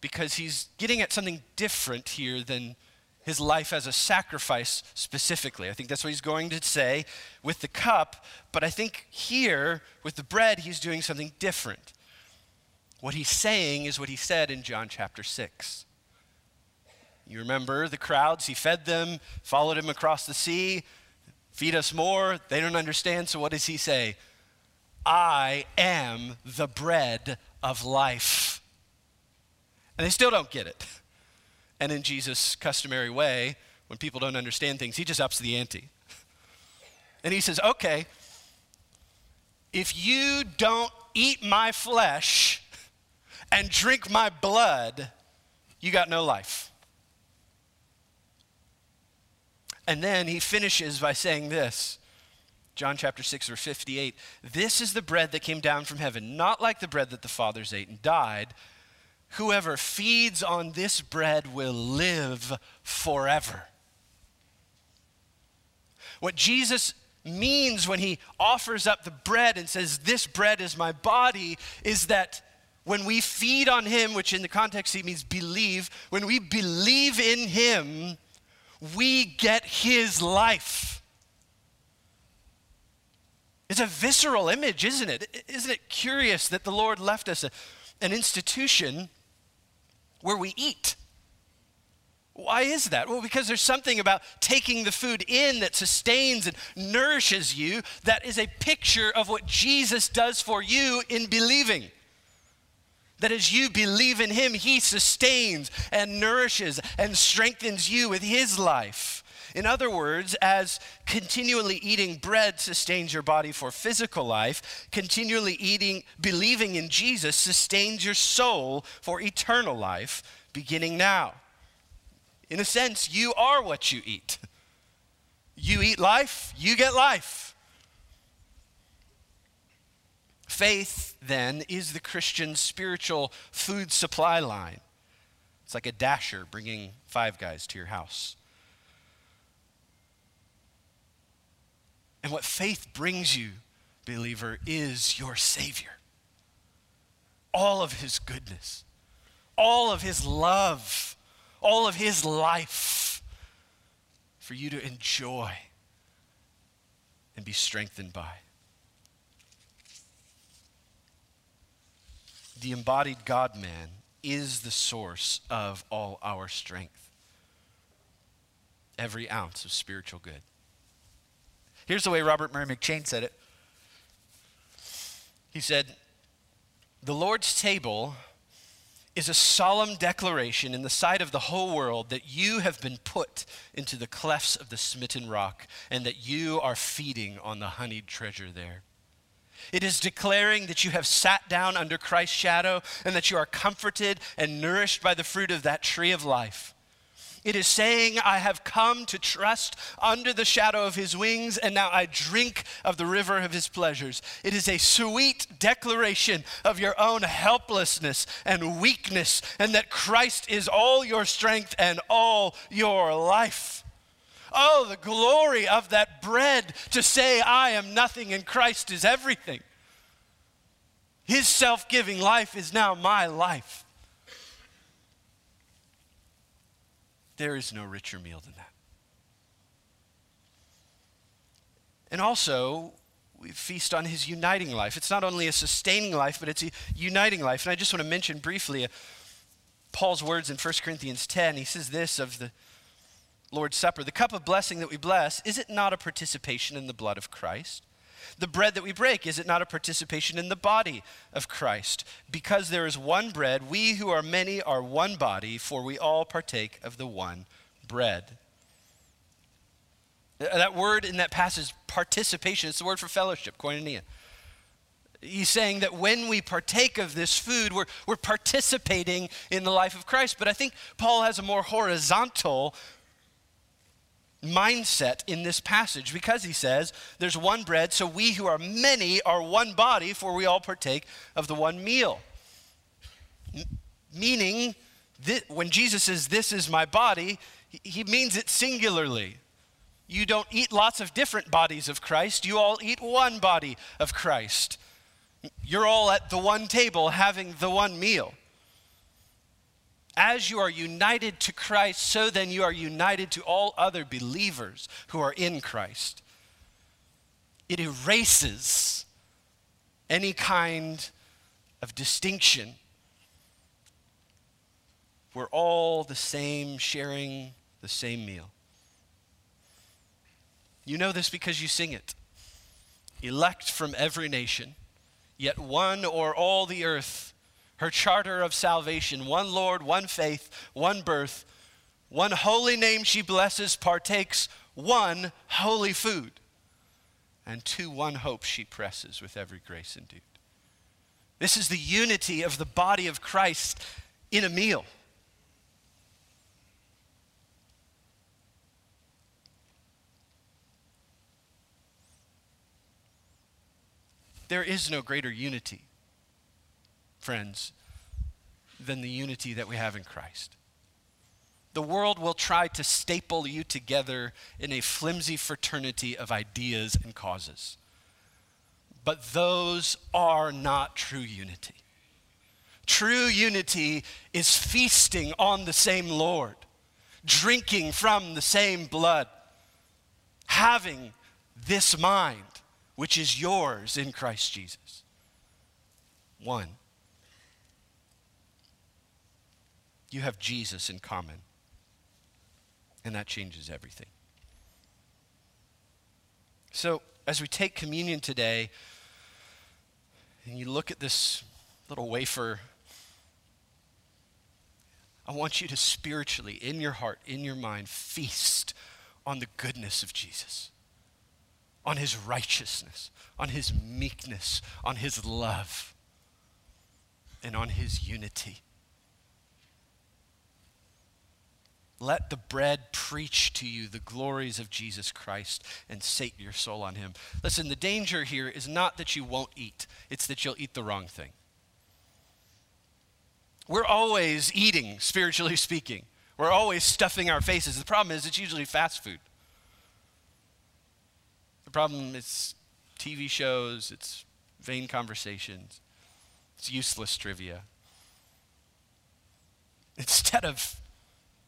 because 0.00 0.34
he's 0.34 0.68
getting 0.76 1.00
at 1.00 1.12
something 1.12 1.42
different 1.56 2.10
here 2.10 2.42
than 2.42 2.76
his 3.22 3.40
life 3.40 3.72
as 3.72 3.86
a 3.86 3.92
sacrifice 3.92 4.82
specifically. 4.92 5.70
I 5.70 5.72
think 5.72 5.88
that's 5.88 6.04
what 6.04 6.10
he's 6.10 6.20
going 6.20 6.50
to 6.50 6.62
say 6.62 7.06
with 7.42 7.60
the 7.60 7.68
cup, 7.68 8.24
but 8.52 8.62
I 8.62 8.68
think 8.68 9.06
here 9.08 9.80
with 10.02 10.16
the 10.16 10.22
bread, 10.22 10.60
he's 10.60 10.78
doing 10.78 11.00
something 11.00 11.32
different. 11.38 11.94
What 13.00 13.14
he's 13.14 13.30
saying 13.30 13.86
is 13.86 13.98
what 13.98 14.10
he 14.10 14.16
said 14.16 14.50
in 14.50 14.62
John 14.62 14.88
chapter 14.88 15.22
6. 15.22 15.83
You 17.26 17.38
remember 17.38 17.88
the 17.88 17.96
crowds, 17.96 18.46
he 18.46 18.54
fed 18.54 18.84
them, 18.84 19.18
followed 19.42 19.78
him 19.78 19.88
across 19.88 20.26
the 20.26 20.34
sea, 20.34 20.84
feed 21.52 21.74
us 21.74 21.94
more. 21.94 22.38
They 22.48 22.60
don't 22.60 22.76
understand, 22.76 23.28
so 23.28 23.40
what 23.40 23.52
does 23.52 23.66
he 23.66 23.76
say? 23.76 24.16
I 25.06 25.64
am 25.78 26.36
the 26.44 26.66
bread 26.66 27.38
of 27.62 27.84
life. 27.84 28.60
And 29.96 30.04
they 30.04 30.10
still 30.10 30.30
don't 30.30 30.50
get 30.50 30.66
it. 30.66 30.84
And 31.80 31.92
in 31.92 32.02
Jesus' 32.02 32.56
customary 32.56 33.10
way, 33.10 33.56
when 33.88 33.98
people 33.98 34.20
don't 34.20 34.36
understand 34.36 34.78
things, 34.78 34.96
he 34.96 35.04
just 35.04 35.20
ups 35.20 35.38
the 35.38 35.56
ante. 35.56 35.88
And 37.22 37.32
he 37.32 37.40
says, 37.40 37.60
Okay, 37.64 38.06
if 39.72 40.04
you 40.04 40.44
don't 40.56 40.92
eat 41.14 41.44
my 41.44 41.72
flesh 41.72 42.62
and 43.50 43.68
drink 43.68 44.10
my 44.10 44.30
blood, 44.30 45.10
you 45.80 45.90
got 45.90 46.08
no 46.08 46.24
life. 46.24 46.70
And 49.86 50.02
then 50.02 50.28
he 50.28 50.40
finishes 50.40 50.98
by 50.98 51.12
saying 51.12 51.48
this 51.48 51.98
John 52.74 52.96
chapter 52.96 53.22
6, 53.22 53.48
verse 53.48 53.62
58 53.62 54.14
This 54.42 54.80
is 54.80 54.92
the 54.92 55.02
bread 55.02 55.32
that 55.32 55.42
came 55.42 55.60
down 55.60 55.84
from 55.84 55.98
heaven, 55.98 56.36
not 56.36 56.60
like 56.60 56.80
the 56.80 56.88
bread 56.88 57.10
that 57.10 57.22
the 57.22 57.28
fathers 57.28 57.72
ate 57.72 57.88
and 57.88 58.02
died. 58.02 58.54
Whoever 59.30 59.76
feeds 59.76 60.42
on 60.42 60.72
this 60.72 61.00
bread 61.00 61.52
will 61.52 61.72
live 61.72 62.52
forever. 62.82 63.64
What 66.20 66.36
Jesus 66.36 66.94
means 67.24 67.88
when 67.88 67.98
he 67.98 68.18
offers 68.38 68.86
up 68.86 69.04
the 69.04 69.10
bread 69.10 69.58
and 69.58 69.68
says, 69.68 69.98
This 69.98 70.26
bread 70.26 70.60
is 70.60 70.76
my 70.76 70.92
body, 70.92 71.58
is 71.82 72.06
that 72.06 72.42
when 72.84 73.04
we 73.04 73.20
feed 73.20 73.68
on 73.68 73.86
him, 73.86 74.14
which 74.14 74.32
in 74.32 74.42
the 74.42 74.48
context 74.48 74.94
he 74.94 75.02
means 75.02 75.24
believe, 75.24 75.90
when 76.10 76.26
we 76.26 76.38
believe 76.38 77.18
in 77.18 77.48
him, 77.48 78.18
we 78.96 79.24
get 79.24 79.64
his 79.64 80.20
life. 80.20 81.02
It's 83.70 83.80
a 83.80 83.86
visceral 83.86 84.48
image, 84.48 84.84
isn't 84.84 85.08
it? 85.08 85.44
Isn't 85.48 85.70
it 85.70 85.88
curious 85.88 86.48
that 86.48 86.64
the 86.64 86.72
Lord 86.72 86.98
left 87.00 87.28
us 87.28 87.44
a, 87.44 87.50
an 88.00 88.12
institution 88.12 89.08
where 90.20 90.36
we 90.36 90.52
eat? 90.56 90.96
Why 92.34 92.62
is 92.62 92.86
that? 92.86 93.08
Well, 93.08 93.22
because 93.22 93.46
there's 93.46 93.60
something 93.60 94.00
about 94.00 94.22
taking 94.40 94.84
the 94.84 94.92
food 94.92 95.24
in 95.28 95.60
that 95.60 95.76
sustains 95.76 96.46
and 96.46 96.56
nourishes 96.76 97.56
you 97.56 97.80
that 98.02 98.26
is 98.26 98.38
a 98.38 98.48
picture 98.58 99.12
of 99.14 99.28
what 99.28 99.46
Jesus 99.46 100.08
does 100.08 100.40
for 100.40 100.60
you 100.60 101.02
in 101.08 101.26
believing. 101.26 101.84
That 103.20 103.32
as 103.32 103.52
you 103.52 103.70
believe 103.70 104.20
in 104.20 104.30
Him, 104.30 104.54
He 104.54 104.80
sustains 104.80 105.70
and 105.92 106.20
nourishes 106.20 106.80
and 106.98 107.16
strengthens 107.16 107.90
you 107.90 108.08
with 108.08 108.22
His 108.22 108.58
life. 108.58 109.22
In 109.54 109.66
other 109.66 109.88
words, 109.88 110.34
as 110.42 110.80
continually 111.06 111.76
eating 111.76 112.16
bread 112.16 112.58
sustains 112.58 113.12
your 113.12 113.22
body 113.22 113.52
for 113.52 113.70
physical 113.70 114.26
life, 114.26 114.88
continually 114.90 115.54
eating, 115.54 116.02
believing 116.20 116.74
in 116.74 116.88
Jesus 116.88 117.36
sustains 117.36 118.04
your 118.04 118.14
soul 118.14 118.84
for 119.00 119.20
eternal 119.20 119.76
life, 119.76 120.24
beginning 120.52 120.96
now. 120.96 121.34
In 122.50 122.58
a 122.58 122.64
sense, 122.64 123.14
you 123.14 123.32
are 123.34 123.62
what 123.62 123.92
you 123.92 124.02
eat. 124.04 124.38
You 125.56 125.82
eat 125.82 126.00
life, 126.00 126.52
you 126.56 126.76
get 126.76 126.94
life. 126.94 127.53
Faith, 130.54 131.16
then, 131.20 131.64
is 131.68 131.94
the 131.94 132.00
Christian 132.00 132.54
spiritual 132.54 133.32
food 133.50 133.90
supply 133.90 134.38
line. 134.38 134.78
It's 135.64 135.74
like 135.74 135.84
a 135.84 135.90
dasher 135.90 136.46
bringing 136.48 136.92
five 137.06 137.40
guys 137.40 137.66
to 137.66 137.78
your 137.78 137.88
house. 137.88 138.36
And 142.22 142.30
what 142.30 142.44
faith 142.44 142.86
brings 142.94 143.36
you, 143.36 143.50
believer, 144.06 144.60
is 144.64 145.18
your 145.18 145.34
Savior. 145.34 145.98
All 147.52 147.82
of 147.82 147.94
His 147.94 148.20
goodness, 148.20 148.84
all 149.58 149.90
of 149.90 150.02
His 150.02 150.24
love, 150.24 151.16
all 151.60 151.88
of 151.88 151.96
His 151.96 152.24
life 152.24 153.24
for 154.38 154.54
you 154.54 154.70
to 154.70 154.86
enjoy 154.86 155.50
and 157.36 157.44
be 157.44 157.50
strengthened 157.50 158.12
by. 158.12 158.43
The 162.60 162.72
embodied 162.72 163.24
God 163.24 163.54
man 163.56 163.88
is 164.22 164.60
the 164.60 164.70
source 164.70 165.40
of 165.50 165.84
all 165.90 166.18
our 166.22 166.48
strength. 166.48 167.10
Every 168.98 169.28
ounce 169.30 169.64
of 169.64 169.72
spiritual 169.72 170.20
good. 170.22 170.40
Here's 171.86 172.04
the 172.04 172.10
way 172.10 172.22
Robert 172.22 172.52
Murray 172.52 172.66
McCheyne 172.66 173.06
said 173.06 173.24
it 173.24 173.32
He 175.50 175.60
said, 175.60 175.96
The 177.02 177.14
Lord's 177.14 177.60
table 177.60 178.14
is 179.14 179.28
a 179.28 179.34
solemn 179.34 179.96
declaration 179.96 180.74
in 180.74 180.82
the 180.82 180.90
sight 180.90 181.20
of 181.20 181.30
the 181.30 181.38
whole 181.38 181.76
world 181.76 182.10
that 182.10 182.26
you 182.26 182.60
have 182.60 182.80
been 182.80 182.98
put 183.04 183.44
into 183.72 183.96
the 183.96 184.06
clefts 184.06 184.56
of 184.56 184.70
the 184.70 184.76
smitten 184.76 185.28
rock 185.28 185.66
and 185.90 186.04
that 186.04 186.26
you 186.26 186.60
are 186.60 186.74
feeding 186.74 187.38
on 187.42 187.60
the 187.60 187.66
honeyed 187.66 188.06
treasure 188.06 188.50
there. 188.52 188.82
It 189.72 189.82
is 189.82 190.00
declaring 190.00 190.66
that 190.66 190.84
you 190.84 190.90
have 190.90 191.06
sat 191.06 191.48
down 191.48 191.76
under 191.76 191.98
Christ's 191.98 192.36
shadow 192.36 192.82
and 193.04 193.14
that 193.14 193.30
you 193.30 193.36
are 193.36 193.46
comforted 193.46 194.20
and 194.36 194.60
nourished 194.60 195.02
by 195.02 195.14
the 195.14 195.24
fruit 195.24 195.50
of 195.50 195.62
that 195.62 195.82
tree 195.82 196.12
of 196.12 196.24
life. 196.24 196.74
It 197.44 197.56
is 197.56 197.66
saying, 197.66 198.18
I 198.24 198.38
have 198.38 198.64
come 198.64 199.04
to 199.04 199.18
trust 199.18 199.76
under 200.00 200.32
the 200.32 200.46
shadow 200.46 200.86
of 200.86 200.94
his 200.94 201.14
wings, 201.14 201.58
and 201.58 201.74
now 201.74 201.90
I 201.92 202.06
drink 202.06 202.64
of 202.86 202.96
the 202.96 203.04
river 203.04 203.38
of 203.38 203.52
his 203.52 203.68
pleasures. 203.68 204.22
It 204.42 204.54
is 204.54 204.66
a 204.66 204.78
sweet 204.78 205.46
declaration 205.58 206.44
of 206.64 206.80
your 206.80 206.98
own 206.98 207.20
helplessness 207.20 208.26
and 208.46 208.80
weakness, 208.80 209.42
and 209.58 209.74
that 209.74 209.90
Christ 209.90 210.50
is 210.50 210.68
all 210.68 211.04
your 211.04 211.26
strength 211.26 211.74
and 211.78 212.00
all 212.08 212.54
your 212.70 213.14
life. 213.14 213.83
Oh, 214.54 214.86
the 214.88 214.96
glory 214.96 215.66
of 215.66 215.88
that 215.90 216.22
bread 216.22 216.74
to 216.92 217.02
say, 217.02 217.40
I 217.40 217.70
am 217.70 217.92
nothing 217.92 218.32
and 218.32 218.46
Christ 218.46 218.90
is 218.90 219.04
everything. 219.04 219.60
His 221.24 221.48
self 221.48 221.88
giving 221.88 222.20
life 222.20 222.56
is 222.56 222.72
now 222.72 222.94
my 222.94 223.26
life. 223.26 223.84
There 227.36 227.56
is 227.56 227.72
no 227.72 227.84
richer 227.84 228.18
meal 228.18 228.40
than 228.40 228.52
that. 228.56 228.70
And 232.10 232.20
also, 232.20 232.92
we 233.40 233.50
feast 233.50 233.92
on 233.92 234.04
his 234.04 234.28
uniting 234.28 234.70
life. 234.70 234.96
It's 234.96 235.10
not 235.10 235.24
only 235.24 235.48
a 235.48 235.52
sustaining 235.52 236.14
life, 236.14 236.38
but 236.38 236.48
it's 236.48 236.62
a 236.62 236.70
uniting 236.94 237.40
life. 237.40 237.66
And 237.66 237.72
I 237.72 237.74
just 237.74 237.92
want 237.92 238.02
to 238.02 238.08
mention 238.08 238.38
briefly 238.38 238.84
uh, 238.84 238.88
Paul's 239.90 240.22
words 240.22 240.48
in 240.48 240.56
1 240.56 240.74
Corinthians 240.82 241.26
10. 241.26 241.56
He 241.56 241.64
says 241.64 241.90
this 241.90 242.18
of 242.18 242.38
the 242.38 242.52
Lord's 243.54 243.76
Supper 243.76 244.04
The 244.04 244.12
cup 244.12 244.32
of 244.32 244.44
blessing 244.44 244.80
that 244.80 244.90
we 244.90 244.96
bless, 244.96 245.40
is 245.44 245.58
it 245.58 245.70
not 245.70 245.92
a 245.92 245.96
participation 245.96 246.76
in 246.76 246.86
the 246.86 246.92
blood 246.92 247.16
of 247.16 247.30
Christ? 247.30 247.84
The 248.38 248.48
bread 248.48 248.74
that 248.74 248.82
we 248.82 248.92
break, 248.92 249.26
is 249.26 249.38
it 249.38 249.46
not 249.46 249.62
a 249.62 249.66
participation 249.66 250.38
in 250.38 250.48
the 250.48 250.56
body 250.56 251.02
of 251.32 251.48
Christ? 251.48 252.04
Because 252.30 252.68
there 252.68 252.86
is 252.86 252.98
one 252.98 253.30
bread, 253.30 253.70
we 253.70 253.94
who 253.94 254.08
are 254.08 254.22
many 254.22 254.60
are 254.62 254.82
one 254.82 255.16
body, 255.16 255.58
for 255.58 255.82
we 255.82 255.98
all 255.98 256.24
partake 256.24 256.80
of 256.82 256.96
the 256.96 257.06
one 257.06 257.46
bread. 257.86 258.38
That 260.38 260.74
word 260.74 261.04
in 261.04 261.18
that 261.18 261.30
passage, 261.30 261.72
participation, 261.86 262.68
it's 262.68 262.78
the 262.78 262.84
word 262.84 262.98
for 262.98 263.08
fellowship, 263.08 263.56
koinonia. 263.56 264.00
He's 265.20 265.48
saying 265.48 265.80
that 265.80 265.94
when 265.94 266.28
we 266.28 266.42
partake 266.42 266.98
of 266.98 267.14
this 267.14 267.38
food, 267.38 267.72
we're, 267.72 267.86
we're 268.06 268.16
participating 268.16 269.28
in 269.50 269.64
the 269.64 269.70
life 269.70 269.94
of 269.94 270.06
Christ. 270.06 270.36
But 270.38 270.48
I 270.48 270.52
think 270.52 270.74
Paul 270.98 271.22
has 271.22 271.38
a 271.38 271.42
more 271.42 271.62
horizontal 271.62 272.74
mindset 274.44 275.22
in 275.26 275.42
this 275.42 275.60
passage 275.60 276.12
because 276.12 276.44
he 276.44 276.52
says 276.52 276.92
there's 277.18 277.36
one 277.36 277.62
bread, 277.62 277.92
so 277.92 278.06
we 278.06 278.32
who 278.32 278.46
are 278.46 278.58
many 278.58 279.20
are 279.22 279.42
one 279.42 279.72
body, 279.72 280.12
for 280.12 280.34
we 280.34 280.46
all 280.46 280.60
partake 280.60 281.06
of 281.34 281.46
the 281.46 281.54
one 281.54 281.82
meal. 281.82 282.20
Meaning, 284.16 284.74
that 285.24 285.48
when 285.48 285.70
Jesus 285.70 286.04
says, 286.04 286.28
This 286.28 286.52
is 286.52 286.70
my 286.70 286.84
body, 286.84 287.38
he 287.68 288.04
means 288.04 288.36
it 288.36 288.48
singularly. 288.48 289.38
You 290.06 290.26
don't 290.26 290.46
eat 290.50 290.72
lots 290.72 291.00
of 291.00 291.14
different 291.14 291.50
bodies 291.50 291.88
of 291.88 292.00
Christ, 292.00 292.44
you 292.44 292.58
all 292.58 292.78
eat 292.82 293.00
one 293.00 293.38
body 293.38 293.76
of 293.98 294.14
Christ. 294.14 294.78
You're 295.62 295.86
all 295.86 296.10
at 296.10 296.30
the 296.30 296.38
one 296.38 296.68
table 296.68 297.10
having 297.10 297.54
the 297.58 297.68
one 297.68 297.98
meal. 297.98 298.32
As 300.16 300.48
you 300.48 300.60
are 300.60 300.70
united 300.70 301.40
to 301.40 301.52
Christ, 301.52 302.00
so 302.00 302.30
then 302.30 302.50
you 302.50 302.62
are 302.62 302.72
united 302.72 303.30
to 303.32 303.42
all 303.42 303.74
other 303.76 304.04
believers 304.04 304.88
who 305.08 305.20
are 305.20 305.32
in 305.32 305.60
Christ. 305.60 306.22
It 307.68 307.80
erases 307.80 309.06
any 310.08 310.32
kind 310.32 311.10
of 311.82 311.94
distinction. 311.94 312.74
We're 315.34 315.46
all 315.46 316.04
the 316.04 316.14
same, 316.14 316.78
sharing 316.78 317.52
the 317.80 317.88
same 317.88 318.24
meal. 318.24 318.50
You 320.84 320.96
know 320.96 321.12
this 321.12 321.28
because 321.28 321.60
you 321.60 321.68
sing 321.68 321.92
it. 321.92 322.14
Elect 323.22 323.70
from 323.70 323.94
every 323.98 324.28
nation, 324.28 324.76
yet 325.36 325.58
one 325.58 326.04
o'er 326.04 326.34
all 326.34 326.66
the 326.66 326.84
earth 326.84 327.33
her 327.84 327.90
charter 327.90 328.40
of 328.40 328.54
salvation 328.54 329.26
one 329.26 329.52
Lord, 329.52 329.82
one 329.82 330.06
faith, 330.06 330.48
one 330.72 331.02
birth, 331.02 331.44
one 332.08 332.30
holy 332.30 332.78
name 332.78 333.04
she 333.04 333.20
blesses, 333.20 333.76
partakes 333.76 334.48
one 334.72 335.32
holy 335.48 335.92
food, 335.92 336.40
and 337.44 337.62
to 337.66 337.90
one 337.90 338.14
hope 338.14 338.42
she 338.42 338.64
presses 338.64 339.20
with 339.20 339.36
every 339.36 339.60
grace 339.66 339.98
endued. 339.98 340.22
This 341.38 341.58
is 341.58 341.68
the 341.68 341.76
unity 341.76 342.42
of 342.42 342.56
the 342.56 342.64
body 342.64 343.06
of 343.06 343.20
Christ 343.20 343.84
in 344.30 344.44
a 344.44 344.48
meal. 344.48 344.86
There 354.48 354.62
is 354.62 354.90
no 354.90 355.02
greater 355.02 355.30
unity 355.30 355.84
friends, 357.24 357.72
than 358.78 359.00
the 359.00 359.08
unity 359.08 359.54
that 359.54 359.66
we 359.66 359.76
have 359.76 359.96
in 359.96 360.04
Christ. 360.04 360.56
The 361.72 361.82
world 361.82 362.18
will 362.18 362.34
try 362.34 362.68
to 362.68 362.84
staple 362.84 363.46
you 363.46 363.64
together 363.64 364.32
in 364.60 364.72
a 364.72 364.80
flimsy 364.80 365.36
fraternity 365.36 366.16
of 366.16 366.30
ideas 366.30 366.96
and 367.02 367.14
causes. 367.14 367.78
But 369.04 369.32
those 369.32 369.96
are 370.12 370.52
not 370.52 370.96
true 370.96 371.18
unity. 371.18 371.74
True 372.86 373.26
unity 373.26 374.04
is 374.32 374.56
feasting 374.56 375.32
on 375.38 375.64
the 375.64 375.72
same 375.72 376.08
Lord, 376.08 376.56
drinking 377.24 377.92
from 377.92 378.34
the 378.34 378.42
same 378.42 378.84
blood, 378.84 379.28
having 380.46 381.14
this 381.66 381.98
mind, 381.98 382.42
which 382.96 383.16
is 383.16 383.40
yours 383.40 383.96
in 383.96 384.12
Christ 384.12 384.52
Jesus. 384.52 385.02
One. 386.42 386.68
You 390.14 390.20
have 390.20 390.38
Jesus 390.38 390.88
in 390.88 391.00
common. 391.00 391.36
And 393.04 393.14
that 393.14 393.26
changes 393.26 393.68
everything. 393.68 394.06
So, 396.72 397.02
as 397.26 397.40
we 397.40 397.46
take 397.46 397.74
communion 397.74 398.20
today, 398.20 398.70
and 400.46 400.58
you 400.58 400.70
look 400.70 400.90
at 400.90 401.00
this 401.00 401.42
little 401.88 402.08
wafer, 402.08 402.60
I 405.26 405.32
want 405.32 405.60
you 405.60 405.68
to 405.68 405.76
spiritually, 405.76 406.54
in 406.54 406.80
your 406.80 406.92
heart, 406.92 407.18
in 407.26 407.40
your 407.44 407.56
mind, 407.56 407.88
feast 407.88 408.74
on 409.26 409.38
the 409.38 409.46
goodness 409.56 410.02
of 410.02 410.12
Jesus, 410.12 410.70
on 411.84 411.96
his 411.96 412.16
righteousness, 412.16 413.10
on 413.38 413.50
his 413.50 413.72
meekness, 413.72 414.62
on 414.82 414.96
his 414.96 415.24
love, 415.24 415.94
and 417.42 417.56
on 417.56 417.70
his 417.70 418.08
unity. 418.08 418.62
Let 422.04 422.28
the 422.28 422.36
bread 422.36 422.92
preach 422.92 423.54
to 423.54 423.66
you 423.66 423.88
the 423.88 423.98
glories 423.98 424.58
of 424.58 424.68
Jesus 424.68 425.10
Christ 425.10 425.64
and 425.88 426.02
sate 426.02 426.34
your 426.36 426.52
soul 426.52 426.82
on 426.82 426.96
him. 426.96 427.14
Listen, 427.42 427.68
the 427.68 427.76
danger 427.76 428.24
here 428.24 428.46
is 428.46 428.68
not 428.68 428.98
that 428.98 429.16
you 429.16 429.24
won't 429.24 429.48
eat, 429.56 429.86
it's 430.10 430.26
that 430.26 430.44
you'll 430.44 430.54
eat 430.58 430.74
the 430.74 430.82
wrong 430.82 431.06
thing. 431.06 431.30
We're 433.66 433.86
always 433.86 434.54
eating, 434.54 434.98
spiritually 434.98 435.56
speaking. 435.68 436.04
We're 436.36 436.50
always 436.50 436.84
stuffing 436.84 437.30
our 437.30 437.40
faces. 437.40 437.78
The 437.78 437.86
problem 437.86 438.14
is, 438.14 438.26
it's 438.26 438.38
usually 438.38 438.66
fast 438.66 439.02
food. 439.02 439.20
The 441.64 441.70
problem 441.70 442.14
is 442.14 442.54
TV 442.98 443.30
shows, 443.30 443.90
it's 443.90 444.26
vain 444.60 444.88
conversations, 444.88 445.80
it's 446.58 446.70
useless 446.70 447.16
trivia. 447.16 447.62
Instead 449.96 450.44
of 450.44 450.80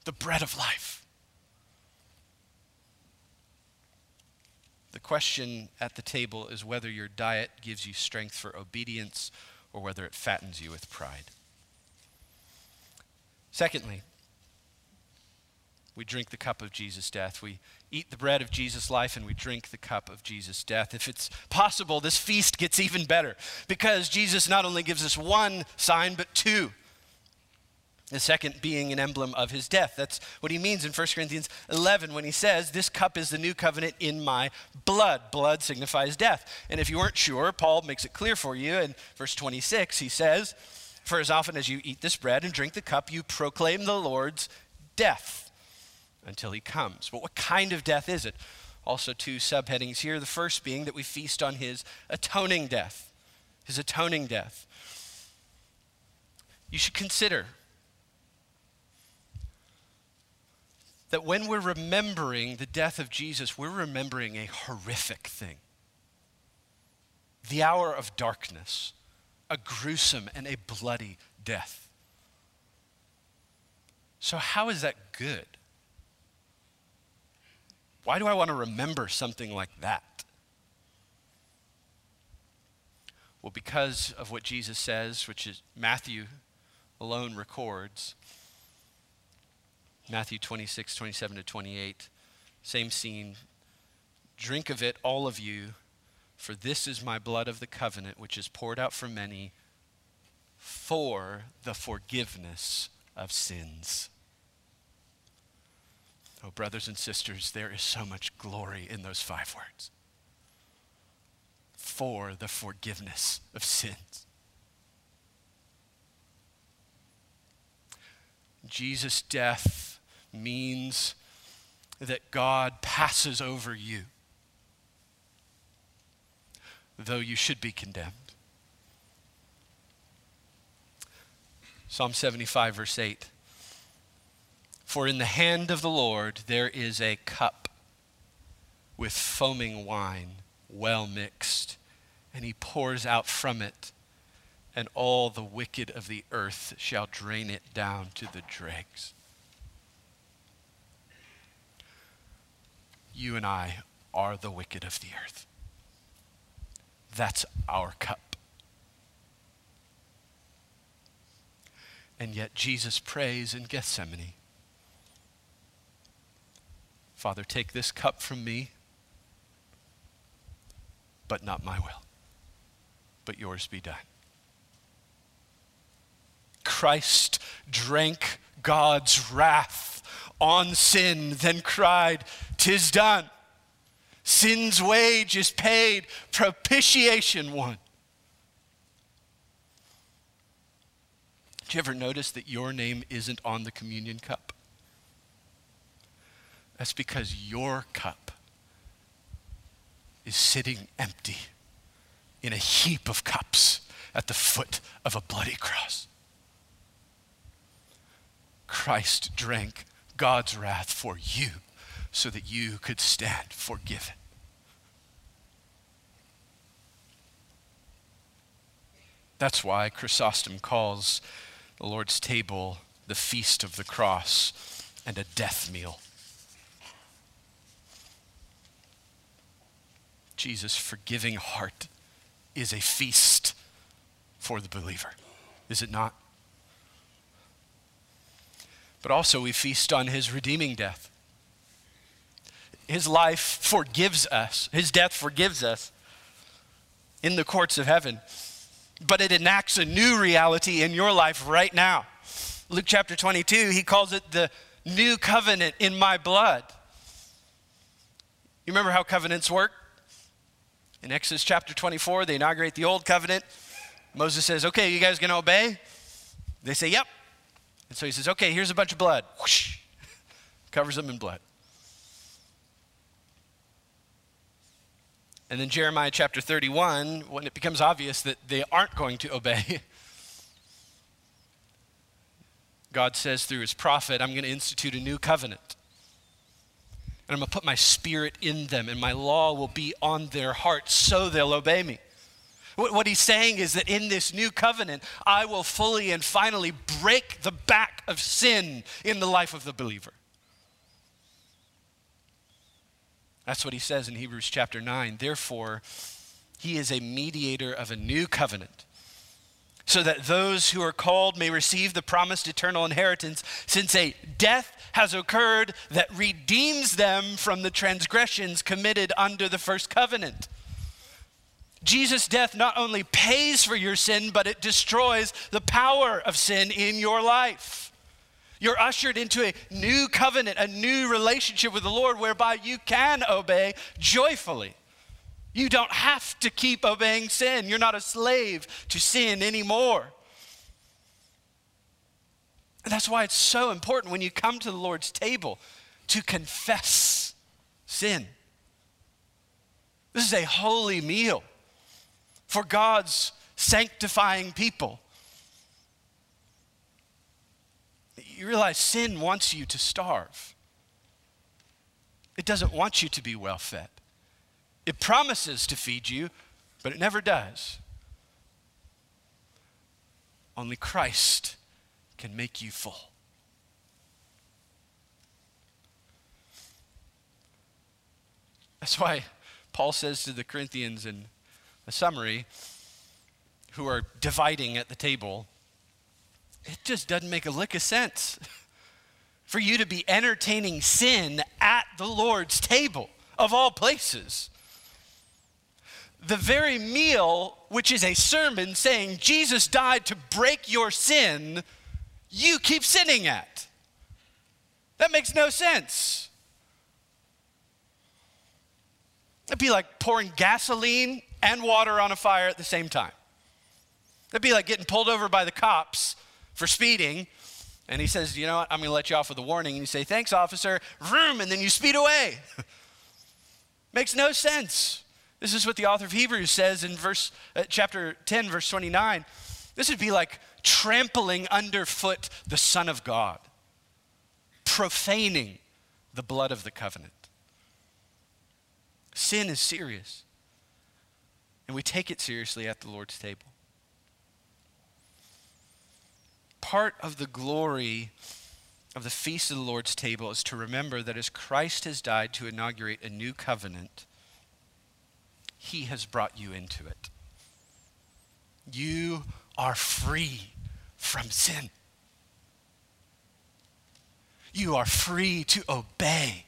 the 0.06 0.12
bread 0.12 0.40
of 0.40 0.56
life. 0.56 1.04
The 4.92 5.00
question 5.00 5.68
at 5.78 5.96
the 5.96 6.00
table 6.00 6.48
is 6.48 6.64
whether 6.64 6.88
your 6.88 7.08
diet 7.08 7.50
gives 7.60 7.86
you 7.86 7.92
strength 7.92 8.34
for 8.34 8.56
obedience 8.56 9.30
or 9.74 9.82
whether 9.82 10.06
it 10.06 10.14
fattens 10.14 10.62
you 10.62 10.70
with 10.70 10.88
pride. 10.88 11.24
Secondly, 13.50 14.00
we 15.94 16.04
drink 16.04 16.30
the 16.30 16.36
cup 16.36 16.62
of 16.62 16.72
Jesus' 16.72 17.10
death. 17.10 17.42
We 17.42 17.58
eat 17.90 18.10
the 18.10 18.16
bread 18.16 18.40
of 18.40 18.50
Jesus' 18.50 18.90
life 18.90 19.16
and 19.16 19.26
we 19.26 19.34
drink 19.34 19.70
the 19.70 19.76
cup 19.76 20.08
of 20.08 20.22
Jesus' 20.22 20.62
death. 20.62 20.94
If 20.94 21.08
it's 21.08 21.30
possible, 21.50 22.00
this 22.00 22.16
feast 22.16 22.58
gets 22.58 22.78
even 22.78 23.06
better 23.06 23.34
because 23.66 24.08
Jesus 24.08 24.48
not 24.48 24.64
only 24.64 24.82
gives 24.82 25.04
us 25.04 25.18
one 25.18 25.64
sign, 25.76 26.14
but 26.14 26.32
two. 26.32 26.72
The 28.10 28.20
second 28.20 28.60
being 28.62 28.92
an 28.92 29.00
emblem 29.00 29.34
of 29.34 29.50
his 29.50 29.68
death. 29.68 29.94
That's 29.96 30.20
what 30.38 30.52
he 30.52 30.58
means 30.58 30.84
in 30.84 30.92
1 30.92 31.06
Corinthians 31.12 31.48
11 31.70 32.14
when 32.14 32.24
he 32.24 32.30
says, 32.30 32.70
This 32.70 32.88
cup 32.88 33.18
is 33.18 33.30
the 33.30 33.38
new 33.38 33.52
covenant 33.52 33.94
in 33.98 34.22
my 34.22 34.50
blood. 34.84 35.22
Blood 35.32 35.62
signifies 35.62 36.16
death. 36.16 36.48
And 36.70 36.78
if 36.78 36.88
you 36.88 36.98
weren't 36.98 37.16
sure, 37.16 37.50
Paul 37.50 37.82
makes 37.82 38.04
it 38.04 38.12
clear 38.12 38.36
for 38.36 38.54
you 38.54 38.74
in 38.74 38.94
verse 39.16 39.34
26. 39.34 39.98
He 39.98 40.08
says, 40.08 40.54
For 41.04 41.18
as 41.18 41.32
often 41.32 41.56
as 41.56 41.68
you 41.68 41.80
eat 41.82 42.00
this 42.00 42.14
bread 42.14 42.44
and 42.44 42.52
drink 42.52 42.74
the 42.74 42.82
cup, 42.82 43.12
you 43.12 43.24
proclaim 43.24 43.86
the 43.86 43.98
Lord's 43.98 44.48
death 44.94 45.50
until 46.24 46.52
he 46.52 46.60
comes. 46.60 47.08
But 47.10 47.22
what 47.22 47.34
kind 47.34 47.72
of 47.72 47.82
death 47.82 48.08
is 48.08 48.24
it? 48.24 48.36
Also, 48.84 49.14
two 49.14 49.36
subheadings 49.36 49.98
here. 49.98 50.20
The 50.20 50.26
first 50.26 50.62
being 50.62 50.84
that 50.84 50.94
we 50.94 51.02
feast 51.02 51.42
on 51.42 51.56
his 51.56 51.84
atoning 52.08 52.68
death. 52.68 53.12
His 53.64 53.78
atoning 53.78 54.26
death. 54.26 54.64
You 56.70 56.78
should 56.78 56.94
consider 56.94 57.46
that 61.16 61.24
when 61.24 61.46
we're 61.46 61.60
remembering 61.60 62.56
the 62.56 62.66
death 62.66 62.98
of 62.98 63.08
Jesus, 63.08 63.56
we're 63.56 63.70
remembering 63.70 64.36
a 64.36 64.44
horrific 64.44 65.28
thing. 65.28 65.56
The 67.48 67.62
hour 67.62 67.90
of 67.90 68.14
darkness, 68.16 68.92
a 69.48 69.56
gruesome 69.56 70.28
and 70.34 70.46
a 70.46 70.56
bloody 70.66 71.16
death. 71.42 71.88
So, 74.18 74.36
how 74.36 74.68
is 74.68 74.82
that 74.82 75.14
good? 75.16 75.46
Why 78.04 78.18
do 78.18 78.26
I 78.26 78.34
want 78.34 78.48
to 78.48 78.54
remember 78.54 79.08
something 79.08 79.54
like 79.54 79.70
that? 79.80 80.22
Well, 83.40 83.52
because 83.54 84.12
of 84.18 84.30
what 84.30 84.42
Jesus 84.42 84.78
says, 84.78 85.26
which 85.26 85.46
is 85.46 85.62
Matthew 85.74 86.26
alone 87.00 87.36
records. 87.36 88.16
Matthew 90.10 90.38
26, 90.38 90.94
27 90.94 91.36
to 91.36 91.42
28. 91.42 92.08
Same 92.62 92.90
scene. 92.90 93.36
Drink 94.36 94.70
of 94.70 94.82
it, 94.82 94.96
all 95.02 95.26
of 95.26 95.38
you, 95.38 95.74
for 96.36 96.54
this 96.54 96.86
is 96.86 97.04
my 97.04 97.18
blood 97.18 97.48
of 97.48 97.60
the 97.60 97.66
covenant, 97.66 98.18
which 98.18 98.36
is 98.36 98.48
poured 98.48 98.78
out 98.78 98.92
for 98.92 99.08
many 99.08 99.52
for 100.58 101.44
the 101.64 101.74
forgiveness 101.74 102.88
of 103.16 103.32
sins. 103.32 104.10
Oh, 106.44 106.50
brothers 106.50 106.86
and 106.86 106.96
sisters, 106.96 107.50
there 107.52 107.72
is 107.72 107.82
so 107.82 108.04
much 108.04 108.36
glory 108.38 108.86
in 108.88 109.02
those 109.02 109.20
five 109.20 109.54
words. 109.56 109.90
For 111.76 112.34
the 112.38 112.48
forgiveness 112.48 113.40
of 113.54 113.64
sins. 113.64 114.26
Jesus' 118.66 119.22
death 119.22 119.95
means 120.42 121.14
that 122.00 122.30
God 122.30 122.82
passes 122.82 123.40
over 123.40 123.74
you, 123.74 124.02
though 126.98 127.18
you 127.18 127.36
should 127.36 127.60
be 127.60 127.72
condemned. 127.72 128.12
Psalm 131.88 132.12
75, 132.12 132.74
verse 132.74 132.98
8 132.98 133.30
For 134.84 135.06
in 135.06 135.18
the 135.18 135.24
hand 135.24 135.70
of 135.70 135.80
the 135.80 135.88
Lord 135.88 136.40
there 136.46 136.68
is 136.68 137.00
a 137.00 137.16
cup 137.24 137.68
with 138.96 139.12
foaming 139.12 139.86
wine, 139.86 140.36
well 140.68 141.06
mixed, 141.06 141.78
and 142.34 142.44
he 142.44 142.52
pours 142.52 143.06
out 143.06 143.26
from 143.26 143.62
it, 143.62 143.92
and 144.74 144.88
all 144.94 145.30
the 145.30 145.42
wicked 145.42 145.90
of 145.90 146.08
the 146.08 146.24
earth 146.32 146.74
shall 146.76 147.08
drain 147.10 147.48
it 147.48 147.62
down 147.72 148.08
to 148.14 148.30
the 148.30 148.42
dregs. 148.46 149.14
You 153.16 153.36
and 153.36 153.46
I 153.46 153.78
are 154.12 154.36
the 154.36 154.50
wicked 154.50 154.84
of 154.84 155.00
the 155.00 155.08
earth. 155.24 155.46
That's 157.14 157.44
our 157.68 157.94
cup. 157.98 158.36
And 162.18 162.34
yet 162.34 162.54
Jesus 162.54 162.98
prays 162.98 163.54
in 163.54 163.64
Gethsemane 163.64 164.32
Father, 167.16 167.42
take 167.42 167.72
this 167.72 167.90
cup 167.90 168.20
from 168.20 168.44
me, 168.44 168.70
but 171.26 171.42
not 171.42 171.64
my 171.64 171.78
will, 171.78 172.02
but 173.24 173.38
yours 173.38 173.66
be 173.66 173.80
done. 173.80 173.96
Christ 176.62 177.42
drank 177.68 178.38
God's 178.62 179.32
wrath 179.32 179.95
on 180.40 180.74
sin, 180.74 181.34
then 181.38 181.60
cried, 181.60 182.24
Tis 182.56 182.90
done. 182.90 183.30
Sin's 184.22 184.82
wage 184.82 185.36
is 185.36 185.50
paid, 185.50 186.06
propitiation 186.32 187.52
won. 187.52 187.78
Did 191.64 191.74
you 191.74 191.78
ever 191.78 191.94
notice 191.94 192.30
that 192.32 192.48
your 192.48 192.72
name 192.72 193.04
isn't 193.08 193.40
on 193.44 193.64
the 193.64 193.70
communion 193.70 194.18
cup? 194.18 194.52
That's 196.76 196.92
because 196.92 197.34
your 197.48 197.86
cup 197.92 198.32
is 200.24 200.36
sitting 200.36 200.88
empty 200.98 201.38
in 202.42 202.52
a 202.52 202.56
heap 202.56 203.08
of 203.08 203.24
cups 203.24 203.80
at 204.14 204.26
the 204.26 204.34
foot 204.34 204.80
of 205.04 205.16
a 205.16 205.20
bloody 205.20 205.56
cross. 205.56 206.06
Christ 208.66 209.34
drank 209.36 209.84
God's 210.16 210.56
wrath 210.56 210.90
for 210.90 211.18
you 211.18 211.48
so 212.10 212.30
that 212.30 212.50
you 212.50 212.78
could 212.78 213.00
stand 213.00 213.52
forgiven. 213.52 214.14
That's 219.38 219.62
why 219.62 219.90
Chrysostom 219.90 220.58
calls 220.60 221.20
the 221.78 221.86
Lord's 221.86 222.18
table 222.18 222.78
the 223.06 223.14
feast 223.14 223.62
of 223.62 223.76
the 223.76 223.84
cross 223.84 224.82
and 225.04 225.18
a 225.18 225.24
death 225.34 225.70
meal. 225.70 226.00
Jesus' 230.36 230.76
forgiving 230.76 231.34
heart 231.34 231.88
is 232.54 232.72
a 232.72 232.80
feast 232.80 233.54
for 234.38 234.60
the 234.60 234.68
believer, 234.68 235.10
is 235.68 235.82
it 235.82 235.90
not? 235.90 236.14
But 239.06 239.14
also 239.14 239.40
we 239.40 239.52
feast 239.52 239.92
on 239.92 240.08
his 240.08 240.32
redeeming 240.32 240.74
death. 240.74 241.12
His 242.88 243.06
life 243.06 243.60
forgives 243.62 244.26
us, 244.32 244.68
his 244.72 244.90
death 244.90 245.12
forgives 245.12 245.62
us 245.62 245.92
in 247.22 247.36
the 247.36 247.44
courts 247.44 247.78
of 247.78 247.86
heaven, 247.86 248.18
but 249.06 249.20
it 249.20 249.30
enacts 249.30 249.78
a 249.78 249.84
new 249.84 250.20
reality 250.20 250.82
in 250.82 250.90
your 250.90 251.12
life 251.12 251.48
right 251.48 251.72
now. 251.72 252.04
Luke 252.68 252.82
chapter 252.84 253.14
22, 253.14 253.70
he 253.70 253.84
calls 253.84 254.12
it 254.12 254.32
the 254.32 254.50
new 254.84 255.16
covenant 255.16 255.76
in 255.78 255.96
my 255.96 256.18
blood. 256.18 256.64
You 258.66 258.72
remember 258.72 258.90
how 258.90 259.04
covenants 259.04 259.48
work? 259.48 259.70
In 261.04 261.12
Exodus 261.12 261.44
chapter 261.44 261.72
24, 261.72 262.24
they 262.24 262.34
inaugurate 262.34 262.74
the 262.74 262.86
old 262.86 263.04
covenant. 263.04 263.44
Moses 264.16 264.44
says, 264.44 264.64
Okay, 264.64 264.90
you 264.90 264.98
guys 264.98 265.20
gonna 265.20 265.38
obey? 265.38 265.78
They 266.64 266.74
say, 266.74 266.88
Yep. 266.88 267.06
And 267.88 267.96
so 267.96 268.06
he 268.06 268.12
says, 268.12 268.28
okay, 268.28 268.52
here's 268.52 268.70
a 268.70 268.74
bunch 268.74 268.92
of 268.92 268.98
blood. 268.98 269.24
Whoosh, 269.40 269.78
covers 270.70 270.96
them 270.96 271.08
in 271.08 271.18
blood. 271.18 271.40
And 275.48 275.60
then 275.60 275.68
Jeremiah 275.68 276.10
chapter 276.10 276.40
31, 276.40 277.22
when 277.30 277.46
it 277.46 277.54
becomes 277.54 277.80
obvious 277.80 278.20
that 278.22 278.36
they 278.48 278.64
aren't 278.72 278.96
going 278.96 279.16
to 279.18 279.32
obey, 279.32 279.80
God 282.92 283.14
says 283.14 283.44
through 283.44 283.60
his 283.60 283.74
prophet, 283.74 284.20
I'm 284.20 284.30
going 284.30 284.42
to 284.42 284.50
institute 284.50 284.94
a 284.94 285.00
new 285.00 285.18
covenant. 285.18 285.76
And 287.28 287.34
I'm 287.34 287.38
going 287.38 287.46
to 287.46 287.52
put 287.52 287.64
my 287.64 287.74
spirit 287.74 288.38
in 288.40 288.66
them, 288.66 288.88
and 288.88 289.00
my 289.00 289.12
law 289.12 289.52
will 289.52 289.68
be 289.68 289.94
on 290.00 290.28
their 290.28 290.52
hearts 290.52 290.94
so 290.94 291.28
they'll 291.28 291.52
obey 291.52 291.82
me. 291.82 291.98
What 292.76 293.06
he's 293.06 293.18
saying 293.18 293.56
is 293.56 293.72
that 293.72 293.88
in 293.88 294.08
this 294.08 294.34
new 294.34 294.50
covenant, 294.50 295.02
I 295.26 295.46
will 295.46 295.62
fully 295.62 296.10
and 296.10 296.22
finally 296.22 296.72
break 297.00 297.40
the 297.40 297.50
back 297.50 298.02
of 298.06 298.20
sin 298.20 298.84
in 299.02 299.18
the 299.18 299.26
life 299.26 299.54
of 299.54 299.64
the 299.64 299.72
believer. 299.72 300.12
That's 303.46 303.64
what 303.64 303.72
he 303.72 303.80
says 303.80 304.08
in 304.08 304.16
Hebrews 304.16 304.50
chapter 304.50 304.82
9. 304.82 305.16
Therefore, 305.18 305.80
he 306.58 306.76
is 306.76 306.92
a 306.92 307.00
mediator 307.00 307.72
of 307.72 307.90
a 307.90 307.96
new 307.96 308.26
covenant, 308.26 308.84
so 309.86 310.02
that 310.02 310.24
those 310.24 310.70
who 310.70 310.82
are 310.82 310.92
called 310.92 311.38
may 311.38 311.48
receive 311.48 311.94
the 311.94 312.02
promised 312.02 312.46
eternal 312.46 312.84
inheritance, 312.84 313.42
since 313.66 313.94
a 313.94 314.14
death 314.36 314.72
has 314.92 315.14
occurred 315.14 315.72
that 315.90 316.14
redeems 316.14 316.96
them 316.96 317.36
from 317.36 317.62
the 317.62 317.70
transgressions 317.70 318.62
committed 318.62 319.12
under 319.16 319.48
the 319.48 319.58
first 319.58 319.88
covenant. 319.88 320.48
Jesus' 321.86 322.28
death 322.28 322.54
not 322.54 322.76
only 322.76 323.04
pays 323.04 323.64
for 323.64 323.76
your 323.76 323.96
sin, 323.96 324.30
but 324.30 324.46
it 324.46 324.60
destroys 324.60 325.32
the 325.50 325.60
power 325.60 326.20
of 326.20 326.36
sin 326.36 326.70
in 326.70 326.96
your 326.96 327.22
life. 327.22 327.92
You're 328.58 328.78
ushered 328.78 329.16
into 329.16 329.44
a 329.44 329.54
new 329.70 330.08
covenant, 330.08 330.58
a 330.58 330.66
new 330.66 331.10
relationship 331.10 331.72
with 331.72 331.82
the 331.82 331.90
Lord 331.90 332.18
whereby 332.18 332.58
you 332.62 332.78
can 332.78 333.22
obey 333.30 333.74
joyfully. 333.98 334.74
You 335.52 335.68
don't 335.68 335.92
have 335.92 336.38
to 336.40 336.50
keep 336.50 336.84
obeying 336.84 337.28
sin. 337.28 337.68
You're 337.68 337.78
not 337.78 337.94
a 337.94 338.00
slave 338.00 338.66
to 338.88 338.98
sin 338.98 339.42
anymore. 339.42 340.06
And 342.84 342.92
that's 342.92 343.08
why 343.08 343.24
it's 343.24 343.34
so 343.34 343.70
important 343.70 344.12
when 344.12 344.22
you 344.22 344.30
come 344.30 344.58
to 344.60 344.70
the 344.70 344.76
Lord's 344.76 345.10
table 345.10 345.58
to 346.08 346.22
confess 346.22 347.34
sin. 347.86 348.26
This 350.12 350.26
is 350.26 350.32
a 350.32 350.44
holy 350.44 351.00
meal 351.00 351.42
for 352.46 352.64
God's 352.64 353.32
sanctifying 353.56 354.52
people. 354.52 355.00
You 358.16 358.46
realize 358.46 358.78
sin 358.78 359.20
wants 359.20 359.54
you 359.54 359.64
to 359.66 359.78
starve. 359.78 360.54
It 362.36 362.44
doesn't 362.44 362.72
want 362.72 363.02
you 363.02 363.08
to 363.08 363.22
be 363.22 363.34
well 363.34 363.58
fed. 363.58 363.88
It 364.84 365.00
promises 365.00 365.66
to 365.66 365.76
feed 365.76 366.10
you, 366.10 366.28
but 366.82 366.92
it 366.92 366.98
never 366.98 367.20
does. 367.20 367.78
Only 370.56 370.76
Christ 370.76 371.56
can 372.16 372.36
make 372.36 372.62
you 372.62 372.70
full. 372.70 373.10
That's 378.80 379.00
why 379.00 379.24
Paul 379.72 379.92
says 379.92 380.22
to 380.24 380.32
the 380.32 380.44
Corinthians 380.44 381.04
in 381.04 381.24
a 381.86 381.92
summary 381.92 382.46
who 383.72 383.86
are 383.86 384.02
dividing 384.20 384.76
at 384.76 384.88
the 384.88 384.94
table, 384.94 385.46
it 386.64 386.78
just 386.84 387.08
doesn't 387.08 387.30
make 387.30 387.46
a 387.46 387.50
lick 387.50 387.74
of 387.74 387.82
sense 387.82 388.38
for 389.44 389.58
you 389.58 389.78
to 389.78 389.86
be 389.86 390.04
entertaining 390.08 390.80
sin 390.80 391.42
at 391.60 391.84
the 391.98 392.06
Lord's 392.06 392.60
table, 392.60 393.10
of 393.38 393.52
all 393.52 393.70
places 393.70 394.50
the 396.26 396.36
very 396.36 396.78
meal, 396.78 397.56
which 397.68 397.92
is 397.92 398.02
a 398.02 398.14
sermon 398.14 398.74
saying 398.74 399.18
Jesus 399.20 399.68
died 399.68 400.06
to 400.06 400.16
break 400.34 400.70
your 400.70 400.90
sin, 400.90 401.62
you 402.30 402.58
keep 402.58 402.84
sinning 402.84 403.26
at. 403.26 403.66
That 404.98 405.12
makes 405.12 405.34
no 405.34 405.50
sense. 405.50 406.30
It'd 409.48 409.58
be 409.58 409.70
like 409.70 409.98
pouring 409.98 410.32
gasoline 410.36 411.22
and 411.42 411.62
water 411.62 412.00
on 412.00 412.12
a 412.12 412.16
fire 412.16 412.48
at 412.48 412.58
the 412.58 412.64
same 412.64 412.88
time. 412.88 413.12
It'd 414.30 414.42
be 414.42 414.52
like 414.52 414.66
getting 414.66 414.84
pulled 414.84 415.08
over 415.08 415.28
by 415.28 415.44
the 415.44 415.52
cops 415.52 416.16
for 416.54 416.66
speeding, 416.66 417.26
and 417.88 418.00
he 418.00 418.06
says, 418.06 418.36
You 418.36 418.46
know 418.46 418.58
what? 418.58 418.68
I'm 418.70 418.80
going 418.80 418.88
to 418.88 418.94
let 418.94 419.10
you 419.10 419.16
off 419.16 419.28
with 419.28 419.38
a 419.38 419.42
warning. 419.42 419.74
And 419.74 419.82
you 419.82 419.86
say, 419.86 420.04
Thanks, 420.04 420.32
officer. 420.32 420.80
Vroom, 421.00 421.40
and 421.40 421.50
then 421.50 421.60
you 421.60 421.68
speed 421.68 421.94
away. 421.94 422.38
Makes 423.92 424.14
no 424.14 424.32
sense. 424.32 425.04
This 425.40 425.54
is 425.54 425.66
what 425.66 425.76
the 425.76 425.86
author 425.86 426.06
of 426.06 426.12
Hebrews 426.12 426.50
says 426.50 426.82
in 426.82 426.96
verse 426.96 427.30
uh, 427.54 427.64
chapter 427.68 428.16
10 428.24 428.48
verse 428.48 428.68
29. 428.68 429.24
This 429.74 429.90
would 429.90 429.98
be 429.98 430.10
like 430.10 430.40
trampling 430.62 431.46
underfoot 431.48 432.28
the 432.46 432.56
son 432.56 432.88
of 432.88 433.04
God, 433.04 433.38
profaning 434.64 435.58
the 436.12 436.22
blood 436.22 436.50
of 436.50 436.64
the 436.64 436.70
covenant. 436.70 437.12
Sin 439.16 439.48
is 439.48 439.58
serious. 439.58 440.24
And 441.66 441.74
we 441.74 441.82
take 441.82 442.10
it 442.10 442.20
seriously 442.20 442.68
at 442.68 442.80
the 442.80 442.90
Lord's 442.90 443.18
table. 443.18 443.46
Part 446.60 446.94
of 447.00 447.16
the 447.16 447.26
glory 447.26 448.10
of 448.94 449.04
the 449.04 449.10
feast 449.10 449.50
of 449.50 449.56
the 449.56 449.62
Lord's 449.62 449.94
table 449.94 450.30
is 450.30 450.44
to 450.44 450.56
remember 450.56 451.02
that 451.02 451.16
as 451.16 451.30
Christ 451.30 451.84
has 451.86 452.02
died 452.02 452.34
to 452.34 452.46
inaugurate 452.46 453.02
a 453.02 453.08
new 453.08 453.32
covenant, 453.32 454.04
he 455.56 455.84
has 455.84 456.04
brought 456.04 456.38
you 456.38 456.52
into 456.52 456.86
it. 456.86 457.08
You 458.70 459.24
are 459.56 459.74
free 459.74 460.52
from 460.98 461.30
sin. 461.30 461.70
You 464.52 464.76
are 464.76 464.86
free 464.86 465.42
to 465.44 465.64
obey. 465.68 466.45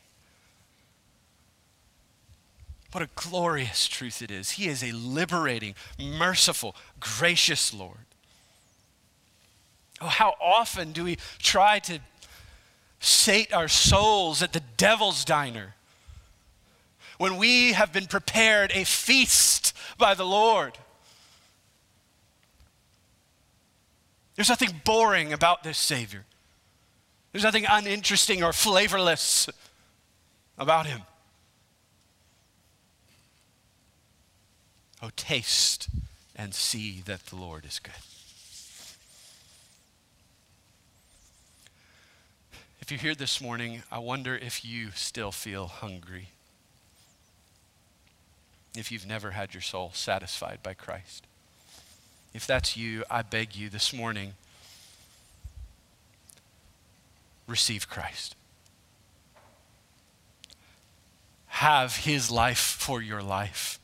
What 2.92 3.02
a 3.02 3.08
glorious 3.14 3.86
truth 3.86 4.22
it 4.22 4.30
is. 4.30 4.52
He 4.52 4.68
is 4.68 4.82
a 4.82 4.92
liberating, 4.92 5.74
merciful, 5.98 6.74
gracious 7.00 7.74
Lord. 7.74 8.06
Oh, 10.00 10.06
how 10.06 10.34
often 10.40 10.92
do 10.92 11.04
we 11.04 11.18
try 11.38 11.80
to 11.80 12.00
sate 13.00 13.52
our 13.52 13.68
souls 13.68 14.42
at 14.42 14.52
the 14.52 14.62
devil's 14.76 15.24
diner 15.24 15.74
when 17.18 17.36
we 17.36 17.72
have 17.72 17.92
been 17.92 18.06
prepared 18.06 18.70
a 18.74 18.84
feast 18.84 19.76
by 19.98 20.14
the 20.14 20.24
Lord. 20.24 20.78
There's 24.36 24.48
nothing 24.48 24.80
boring 24.84 25.32
about 25.32 25.64
this 25.64 25.78
Savior. 25.78 26.24
There's 27.32 27.44
nothing 27.44 27.66
uninteresting 27.68 28.42
or 28.42 28.52
flavorless 28.52 29.48
about 30.56 30.86
him. 30.86 31.02
Oh, 35.02 35.10
taste 35.16 35.88
and 36.34 36.54
see 36.54 37.02
that 37.06 37.26
the 37.26 37.36
Lord 37.36 37.64
is 37.64 37.78
good. 37.78 37.92
If 42.80 42.90
you're 42.90 43.00
here 43.00 43.14
this 43.14 43.40
morning, 43.40 43.82
I 43.92 43.98
wonder 43.98 44.34
if 44.34 44.64
you 44.64 44.90
still 44.94 45.30
feel 45.30 45.66
hungry 45.66 46.28
if 48.76 48.92
you've 48.92 49.06
never 49.06 49.32
had 49.32 49.54
your 49.54 49.60
soul 49.60 49.90
satisfied 49.92 50.62
by 50.62 50.72
Christ. 50.72 51.26
If 52.32 52.46
that's 52.46 52.76
you, 52.76 53.04
I 53.10 53.22
beg 53.22 53.56
you 53.56 53.68
this 53.68 53.92
morning 53.92 54.34
receive 57.46 57.88
Christ. 57.88 58.36
Have 61.46 61.96
his 61.96 62.30
life 62.30 62.58
for 62.58 63.02
your 63.02 63.22
life. 63.22 63.80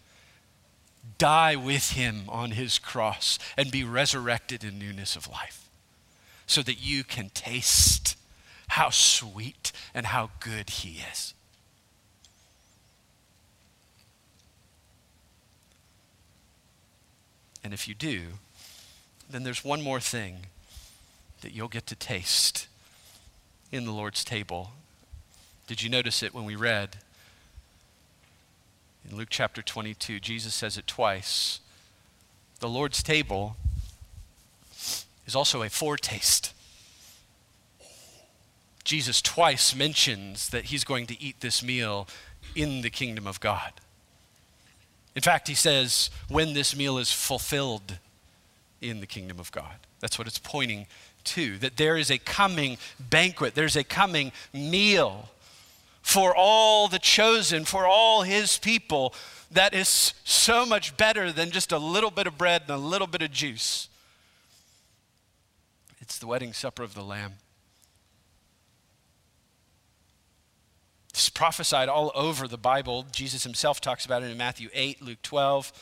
Die 1.19 1.57
with 1.57 1.93
him 1.93 2.25
on 2.29 2.53
his 2.53 2.79
cross 2.79 3.39
and 3.57 3.71
be 3.71 3.85
resurrected 3.85 4.65
in 4.65 4.79
newness 4.79 5.17
of 5.17 5.29
life 5.29 5.69
so 6.47 6.63
that 6.63 6.75
you 6.75 7.05
can 7.05 7.31
taste 7.31 8.17
how 8.69 8.91
sweet 8.91 9.73
and 9.95 10.07
how 10.07 10.31
good 10.41 10.71
he 10.71 11.03
is. 11.11 11.35
And 17.63 17.73
if 17.73 17.89
you 17.89 17.95
do, 17.95 18.23
then 19.31 19.43
there's 19.43 19.65
one 19.65 19.81
more 19.81 20.01
thing 20.01 20.47
that 21.41 21.53
you'll 21.53 21.69
get 21.69 21.87
to 21.87 21.95
taste 21.95 22.67
in 23.73 23.87
the 23.87 23.93
Lord's 23.93 24.23
table. 24.23 24.73
Did 25.67 25.83
you 25.83 25.89
notice 25.89 26.23
it 26.23 26.35
when 26.35 26.45
we 26.45 26.57
read 26.57 26.99
in 29.09 29.17
Luke 29.17 29.29
chapter 29.31 29.63
22? 29.63 30.21
Jesus 30.21 30.55
says 30.55 30.77
it 30.77 30.87
twice. 30.87 31.61
The 32.61 32.69
Lord's 32.69 33.03
table 33.03 33.57
is 35.27 35.35
also 35.35 35.63
a 35.63 35.69
foretaste. 35.69 36.53
Jesus 38.85 39.23
twice 39.23 39.75
mentions 39.75 40.51
that 40.51 40.67
he's 40.67 40.85
going 40.85 41.07
to 41.07 41.21
eat 41.21 41.41
this 41.41 41.63
meal 41.63 42.07
in 42.55 42.83
the 42.83 42.91
kingdom 42.91 43.27
of 43.27 43.41
God. 43.41 43.73
In 45.15 45.23
fact, 45.23 45.49
he 45.49 45.55
says, 45.55 46.11
when 46.29 46.55
this 46.55 46.77
meal 46.77 46.99
is 46.99 47.13
fulfilled 47.13 47.99
in 48.81 49.01
the 49.01 49.07
kingdom 49.07 49.39
of 49.39 49.51
God. 49.53 49.77
That's 50.01 50.19
what 50.19 50.29
it's 50.29 50.39
pointing 50.39 50.87
to, 51.25 51.57
that 51.59 51.77
there 51.79 51.97
is 51.97 52.11
a 52.11 52.19
coming 52.19 52.77
banquet, 53.01 53.55
there's 53.55 53.77
a 53.77 53.85
coming 53.85 54.33
meal 54.53 55.31
for 56.05 56.37
all 56.37 56.87
the 56.87 56.99
chosen, 56.99 57.65
for 57.65 57.87
all 57.87 58.23
his 58.23 58.59
people, 58.59 59.15
that 59.51 59.73
is 59.73 60.13
so 60.23 60.67
much 60.67 60.99
better 60.99 61.33
than 61.33 61.51
just 61.51 61.73
a 61.73 61.79
little 61.79 62.11
bit 62.11 62.27
of 62.27 62.37
bread 62.37 62.61
and 62.69 62.71
a 62.71 62.77
little 62.77 63.07
bit 63.07 63.23
of 63.23 63.33
juice. 63.33 63.89
It's 66.01 66.19
the 66.19 66.27
wedding 66.27 66.53
supper 66.53 66.83
of 66.83 66.93
the 66.93 67.03
Lamb. 67.03 67.33
It's 71.09 71.31
prophesied 71.31 71.89
all 71.89 72.13
over 72.15 72.47
the 72.47 72.59
Bible. 72.59 73.07
Jesus 73.11 73.43
himself 73.43 73.81
talks 73.81 74.05
about 74.05 74.23
it 74.23 74.31
in 74.31 74.37
Matthew 74.37 74.69
8, 74.75 75.01
Luke 75.01 75.23
12. 75.23 75.73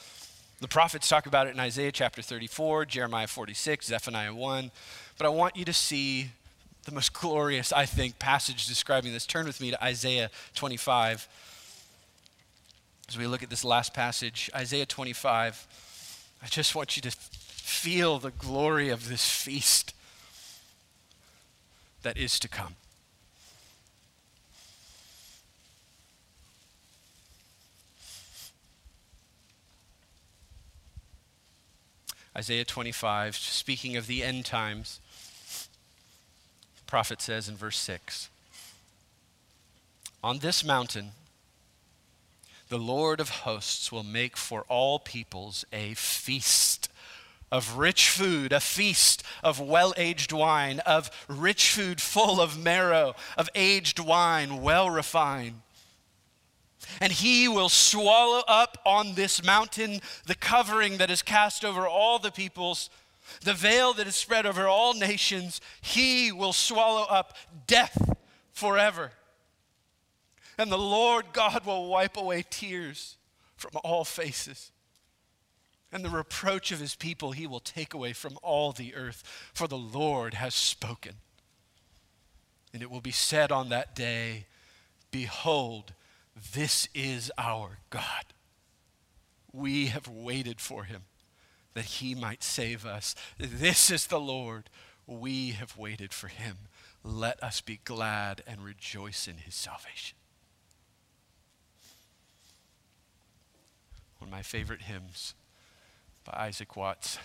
The 0.61 0.69
prophets 0.69 1.09
talk 1.09 1.27
about 1.27 1.49
it 1.49 1.51
in 1.51 1.59
Isaiah 1.59 1.91
chapter 1.91 2.23
34, 2.23 2.85
Jeremiah 2.85 3.27
46, 3.27 3.87
Zephaniah 3.87 4.33
1. 4.33 4.71
But 5.19 5.27
I 5.27 5.31
want 5.31 5.57
you 5.57 5.65
to 5.65 5.73
see 5.73 6.31
the 6.85 6.93
most 6.93 7.13
glorious, 7.13 7.73
I 7.73 7.87
think, 7.87 8.19
passage 8.19 8.67
describing 8.67 9.13
this. 9.13 9.27
Turn 9.27 9.47
with 9.47 9.61
me 9.61 9.71
to 9.71 9.85
Isaiah 9.85 10.31
25. 10.55 11.29
As 13.09 13.19
we 13.19 13.27
look 13.27 13.43
at 13.43 13.51
this 13.51 13.65
last 13.65 13.95
passage, 13.95 14.51
Isaiah 14.55 14.87
25, 14.87 15.67
I 16.43 16.47
just 16.47 16.75
want 16.75 16.97
you 16.97 17.03
to 17.03 17.11
feel 17.11 18.19
the 18.19 18.31
glory 18.33 18.89
of 18.89 19.09
this 19.09 19.31
feast 19.31 19.95
that 22.03 22.17
is 22.17 22.39
to 22.41 22.49
come. 22.49 22.75
Isaiah 32.37 32.65
25, 32.65 33.37
speaking 33.37 33.97
of 33.97 34.07
the 34.07 34.25
end 34.25 34.47
times, 34.47 35.01
prophet 36.93 37.23
says 37.23 37.49
in 37.49 37.57
verse 37.57 37.79
6 37.79 38.29
On 40.23 40.41
this 40.41 40.63
mountain, 40.63 41.13
the 42.69 42.77
Lord 42.77 43.19
of 43.19 43.31
hosts 43.31 43.91
will 43.91 44.03
make 44.03 44.37
for 44.37 44.67
all 44.69 44.99
peoples 44.99 45.65
a 45.73 45.95
feast 45.95 46.91
of 47.51 47.79
rich 47.79 48.11
food, 48.11 48.53
a 48.53 48.61
feast 48.61 49.23
of 49.43 49.59
well 49.59 49.95
aged 49.97 50.33
wine, 50.33 50.81
of 50.81 51.11
rich 51.29 51.71
food 51.71 51.99
full 51.99 52.43
of 52.43 52.63
marrow, 52.63 53.15
of 53.39 53.49
aged 53.55 53.99
wine 53.99 54.61
well 54.61 54.91
refined. 54.91 55.63
And 57.01 57.11
he 57.11 57.49
will 57.49 57.71
swallow 57.71 58.43
up 58.47 58.77
on 58.85 59.15
this 59.15 59.43
mountain 59.43 60.03
the 60.27 60.35
covering 60.35 60.99
that 60.99 61.11
is 61.11 61.23
cast 61.23 61.65
over 61.65 61.89
all 61.89 62.19
the 62.19 62.31
peoples, 62.31 62.91
the 63.41 63.55
veil 63.55 63.93
that 63.95 64.07
is 64.07 64.17
spread 64.17 64.47
over 64.47 64.67
all 64.67 64.95
nations. 64.95 65.61
He 65.81 66.33
will 66.33 66.53
swallow 66.53 67.07
up 67.09 67.37
death 67.67 68.17
forever. 68.53 69.13
And 70.59 70.71
the 70.71 70.79
Lord 70.79 71.27
God 71.33 71.65
will 71.67 71.89
wipe 71.89 72.17
away 72.17 72.45
tears 72.49 73.17
from 73.57 73.73
all 73.83 74.05
faces. 74.05 74.71
And 75.91 76.05
the 76.05 76.11
reproach 76.11 76.73
of 76.73 76.81
his 76.81 76.95
people 76.95 77.33
he 77.33 77.47
will 77.47 77.61
take 77.61 77.95
away 77.95 78.13
from 78.13 78.39
all 78.43 78.73
the 78.73 78.95
earth, 78.95 79.23
for 79.53 79.67
the 79.67 79.79
Lord 79.79 80.35
has 80.35 80.55
spoken. 80.55 81.15
And 82.73 82.83
it 82.83 82.91
will 82.91 83.01
be 83.01 83.11
said 83.11 83.53
on 83.53 83.69
that 83.69 83.95
day, 83.95 84.47
Behold, 85.11 85.93
this 86.55 86.89
is 86.95 87.31
our 87.37 87.79
God. 87.91 88.25
We 89.53 89.89
have 89.89 90.09
waited 90.09 90.61
for 90.61 90.85
him 90.85 91.03
that 91.75 91.85
he 91.85 92.15
might 92.15 92.43
save 92.43 92.85
us. 92.85 93.15
This 93.39 93.91
is 93.91 94.07
the 94.07 94.21
Lord. 94.21 94.71
We 95.07 95.51
have 95.53 95.77
waited 95.77 96.13
for 96.13 96.29
him. 96.29 96.57
Let 97.05 97.43
us 97.43 97.61
be 97.61 97.81
glad 97.85 98.43
and 98.47 98.65
rejoice 98.65 99.27
in 99.27 99.39
his 99.39 99.55
salvation. 99.55 100.17
One 104.19 104.29
of 104.29 104.33
my 104.33 104.43
favorite 104.43 104.83
hymns 104.83 105.35
by 106.25 106.47
Isaac 106.47 106.77
Watts. 106.77 107.19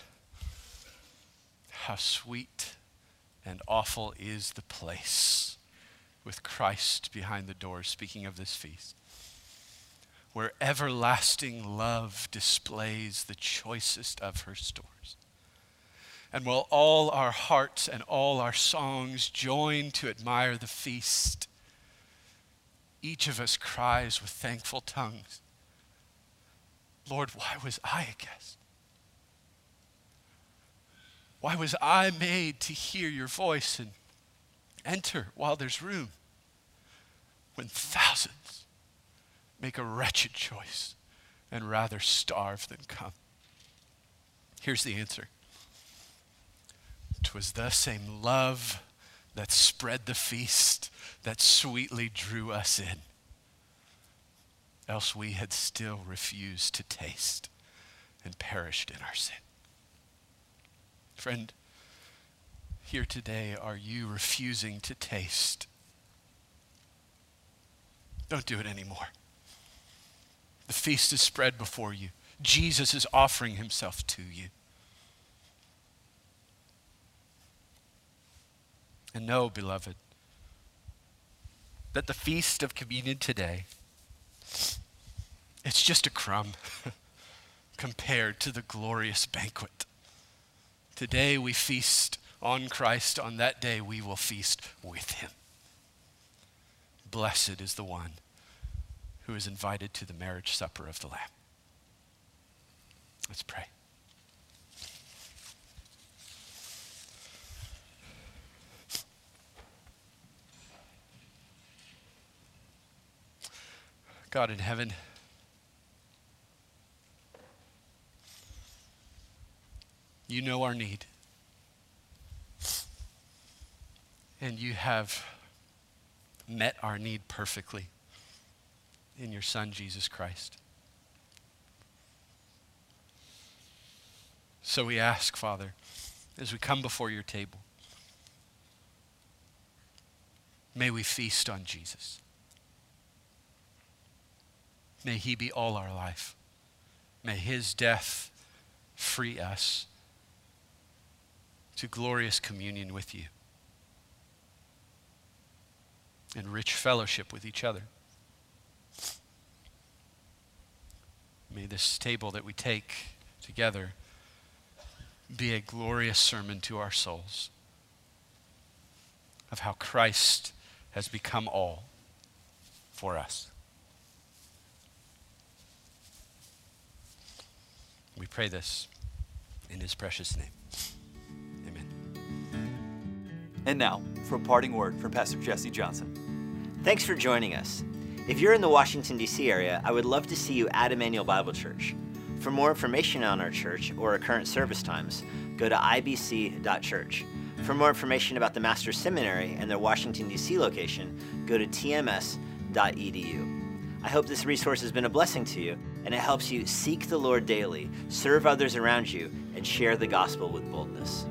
How 1.70 1.94
sweet 1.94 2.74
and 3.46 3.62
awful 3.68 4.12
is 4.18 4.52
the 4.52 4.62
place 4.62 5.58
with 6.24 6.42
Christ 6.42 7.12
behind 7.12 7.46
the 7.46 7.54
door, 7.54 7.82
speaking 7.82 8.26
of 8.26 8.36
this 8.36 8.54
feast, 8.54 8.96
where 10.32 10.52
everlasting 10.60 11.76
love 11.76 12.28
displays 12.30 13.24
the 13.24 13.34
choicest 13.34 14.20
of 14.20 14.42
her 14.42 14.54
stores. 14.54 15.16
And 16.32 16.44
while 16.44 16.66
all 16.70 17.10
our 17.10 17.30
hearts 17.30 17.88
and 17.88 18.02
all 18.02 18.38
our 18.38 18.52
songs 18.52 19.28
join 19.28 19.90
to 19.92 20.08
admire 20.08 20.56
the 20.56 20.66
feast, 20.66 21.48
each 23.00 23.26
of 23.28 23.40
us 23.40 23.56
cries 23.56 24.20
with 24.20 24.30
thankful 24.30 24.80
tongues, 24.80 25.40
Lord, 27.10 27.30
why 27.30 27.56
was 27.64 27.80
I 27.82 28.02
a 28.02 28.22
guest? 28.22 28.58
Why 31.40 31.56
was 31.56 31.74
I 31.80 32.10
made 32.10 32.60
to 32.60 32.74
hear 32.74 33.08
your 33.08 33.28
voice 33.28 33.78
and 33.78 33.92
enter 34.84 35.28
while 35.34 35.56
there's 35.56 35.80
room? 35.80 36.10
when 37.58 37.66
thousands 37.66 38.66
make 39.60 39.78
a 39.78 39.84
wretched 39.84 40.32
choice 40.32 40.94
and 41.50 41.70
rather 41.70 42.00
starve 42.00 42.68
than 42.68 42.78
come? 42.86 43.12
Here's 44.60 44.84
the 44.84 44.96
answer. 44.96 45.28
Twas 47.22 47.52
the 47.52 47.70
same 47.70 48.22
love 48.22 48.82
that 49.34 49.52
spread 49.52 50.06
the 50.06 50.14
feast 50.14 50.90
that 51.22 51.40
sweetly 51.40 52.10
drew 52.12 52.52
us 52.52 52.78
in. 52.78 52.98
Else 54.88 55.14
we 55.14 55.32
had 55.32 55.52
still 55.52 56.00
refused 56.06 56.74
to 56.76 56.82
taste 56.82 57.50
and 58.24 58.38
perished 58.38 58.90
in 58.90 58.98
our 59.06 59.14
sin. 59.14 59.36
Friend, 61.14 61.52
here 62.80 63.04
today, 63.04 63.54
are 63.60 63.76
you 63.76 64.06
refusing 64.06 64.80
to 64.80 64.94
taste 64.94 65.66
don't 68.28 68.44
do 68.44 68.58
it 68.58 68.66
anymore. 68.66 69.08
The 70.68 70.74
feast 70.74 71.12
is 71.14 71.22
spread 71.22 71.58
before 71.58 71.92
you. 71.92 72.10
Jesus 72.40 72.94
is 72.94 73.06
offering 73.12 73.56
himself 73.56 74.06
to 74.08 74.22
you. 74.22 74.48
And 79.14 79.26
know, 79.26 79.48
beloved, 79.48 79.96
that 81.94 82.06
the 82.06 82.14
feast 82.14 82.62
of 82.62 82.74
communion 82.74 83.16
today, 83.16 83.64
it's 85.64 85.82
just 85.82 86.06
a 86.06 86.10
crumb 86.10 86.52
compared 87.78 88.38
to 88.40 88.52
the 88.52 88.62
glorious 88.62 89.24
banquet. 89.24 89.86
Today 90.94 91.38
we 91.38 91.54
feast 91.54 92.18
on 92.42 92.68
Christ. 92.68 93.18
On 93.18 93.38
that 93.38 93.60
day 93.62 93.80
we 93.80 94.02
will 94.02 94.16
feast 94.16 94.60
with 94.82 95.12
him. 95.12 95.30
Blessed 97.10 97.62
is 97.62 97.74
the 97.74 97.84
one 97.84 98.12
who 99.28 99.34
is 99.34 99.46
invited 99.46 99.92
to 99.92 100.06
the 100.06 100.14
marriage 100.14 100.56
supper 100.56 100.88
of 100.88 100.98
the 101.00 101.06
Lamb. 101.06 101.20
Let's 103.28 103.42
pray. 103.42 103.66
God 114.30 114.50
in 114.50 114.60
heaven, 114.60 114.94
you 120.26 120.40
know 120.40 120.62
our 120.62 120.72
need. 120.72 121.04
And 124.40 124.58
you 124.58 124.72
have 124.72 125.22
met 126.48 126.76
our 126.82 126.98
need 126.98 127.28
perfectly 127.28 127.88
in 129.18 129.32
your 129.32 129.42
Son, 129.42 129.72
Jesus 129.72 130.08
Christ. 130.08 130.56
So 134.62 134.84
we 134.84 134.98
ask, 134.98 135.36
Father, 135.36 135.74
as 136.38 136.52
we 136.52 136.58
come 136.58 136.82
before 136.82 137.10
your 137.10 137.22
table, 137.22 137.60
may 140.74 140.90
we 140.90 141.02
feast 141.02 141.48
on 141.48 141.64
Jesus. 141.64 142.20
May 145.04 145.16
he 145.16 145.34
be 145.34 145.50
all 145.50 145.76
our 145.76 145.92
life. 145.92 146.36
May 147.24 147.36
his 147.36 147.74
death 147.74 148.30
free 148.94 149.40
us 149.40 149.86
to 151.76 151.86
glorious 151.86 152.40
communion 152.40 152.92
with 152.92 153.14
you 153.14 153.24
and 156.36 156.52
rich 156.52 156.74
fellowship 156.74 157.32
with 157.32 157.44
each 157.44 157.64
other. 157.64 157.84
May 161.54 161.66
this 161.66 161.98
table 161.98 162.30
that 162.32 162.44
we 162.44 162.52
take 162.52 162.94
together 163.42 163.90
be 165.34 165.54
a 165.54 165.60
glorious 165.60 166.18
sermon 166.18 166.60
to 166.60 166.78
our 166.78 166.90
souls 166.90 167.50
of 169.50 169.60
how 169.60 169.72
Christ 169.72 170.52
has 170.92 171.08
become 171.08 171.48
all 171.48 171.84
for 172.92 173.16
us. 173.16 173.50
We 178.18 178.26
pray 178.26 178.48
this 178.48 178.88
in 179.70 179.80
his 179.80 179.94
precious 179.94 180.36
name. 180.36 180.50
Amen. 181.68 181.86
And 183.64 183.78
now, 183.78 184.02
for 184.24 184.36
a 184.36 184.40
parting 184.40 184.72
word 184.72 184.98
from 185.00 185.12
Pastor 185.12 185.38
Jesse 185.38 185.70
Johnson. 185.70 186.80
Thanks 186.82 187.04
for 187.04 187.14
joining 187.14 187.54
us. 187.54 187.84
If 188.28 188.40
you're 188.40 188.52
in 188.52 188.60
the 188.60 188.68
Washington, 188.68 189.16
D.C. 189.16 189.50
area, 189.50 189.80
I 189.82 189.90
would 189.90 190.04
love 190.04 190.26
to 190.26 190.36
see 190.36 190.52
you 190.52 190.68
at 190.74 190.92
Immanuel 190.92 191.24
Bible 191.24 191.54
Church. 191.54 191.96
For 192.40 192.50
more 192.50 192.68
information 192.68 193.24
on 193.24 193.40
our 193.40 193.50
church 193.50 193.90
or 193.96 194.12
our 194.12 194.18
current 194.18 194.46
service 194.46 194.82
times, 194.82 195.22
go 195.56 195.66
to 195.66 195.74
ibc.church. 195.74 197.24
For 197.64 197.72
more 197.72 197.88
information 197.88 198.36
about 198.36 198.52
the 198.52 198.60
Master's 198.60 198.98
Seminary 198.98 199.56
and 199.58 199.70
their 199.70 199.78
Washington, 199.78 200.28
D.C. 200.28 200.58
location, 200.58 201.18
go 201.46 201.56
to 201.56 201.66
tms.edu. 201.66 202.34
I 204.02 204.08
hope 204.08 204.26
this 204.26 204.44
resource 204.44 204.82
has 204.82 204.92
been 204.92 205.06
a 205.06 205.08
blessing 205.08 205.46
to 205.46 205.62
you 205.62 205.78
and 206.04 206.14
it 206.14 206.20
helps 206.20 206.50
you 206.50 206.66
seek 206.66 207.08
the 207.08 207.16
Lord 207.16 207.46
daily, 207.46 207.88
serve 208.10 208.46
others 208.46 208.76
around 208.76 209.10
you, 209.10 209.32
and 209.56 209.66
share 209.66 209.96
the 209.96 210.06
gospel 210.06 210.50
with 210.50 210.70
boldness. 210.70 211.24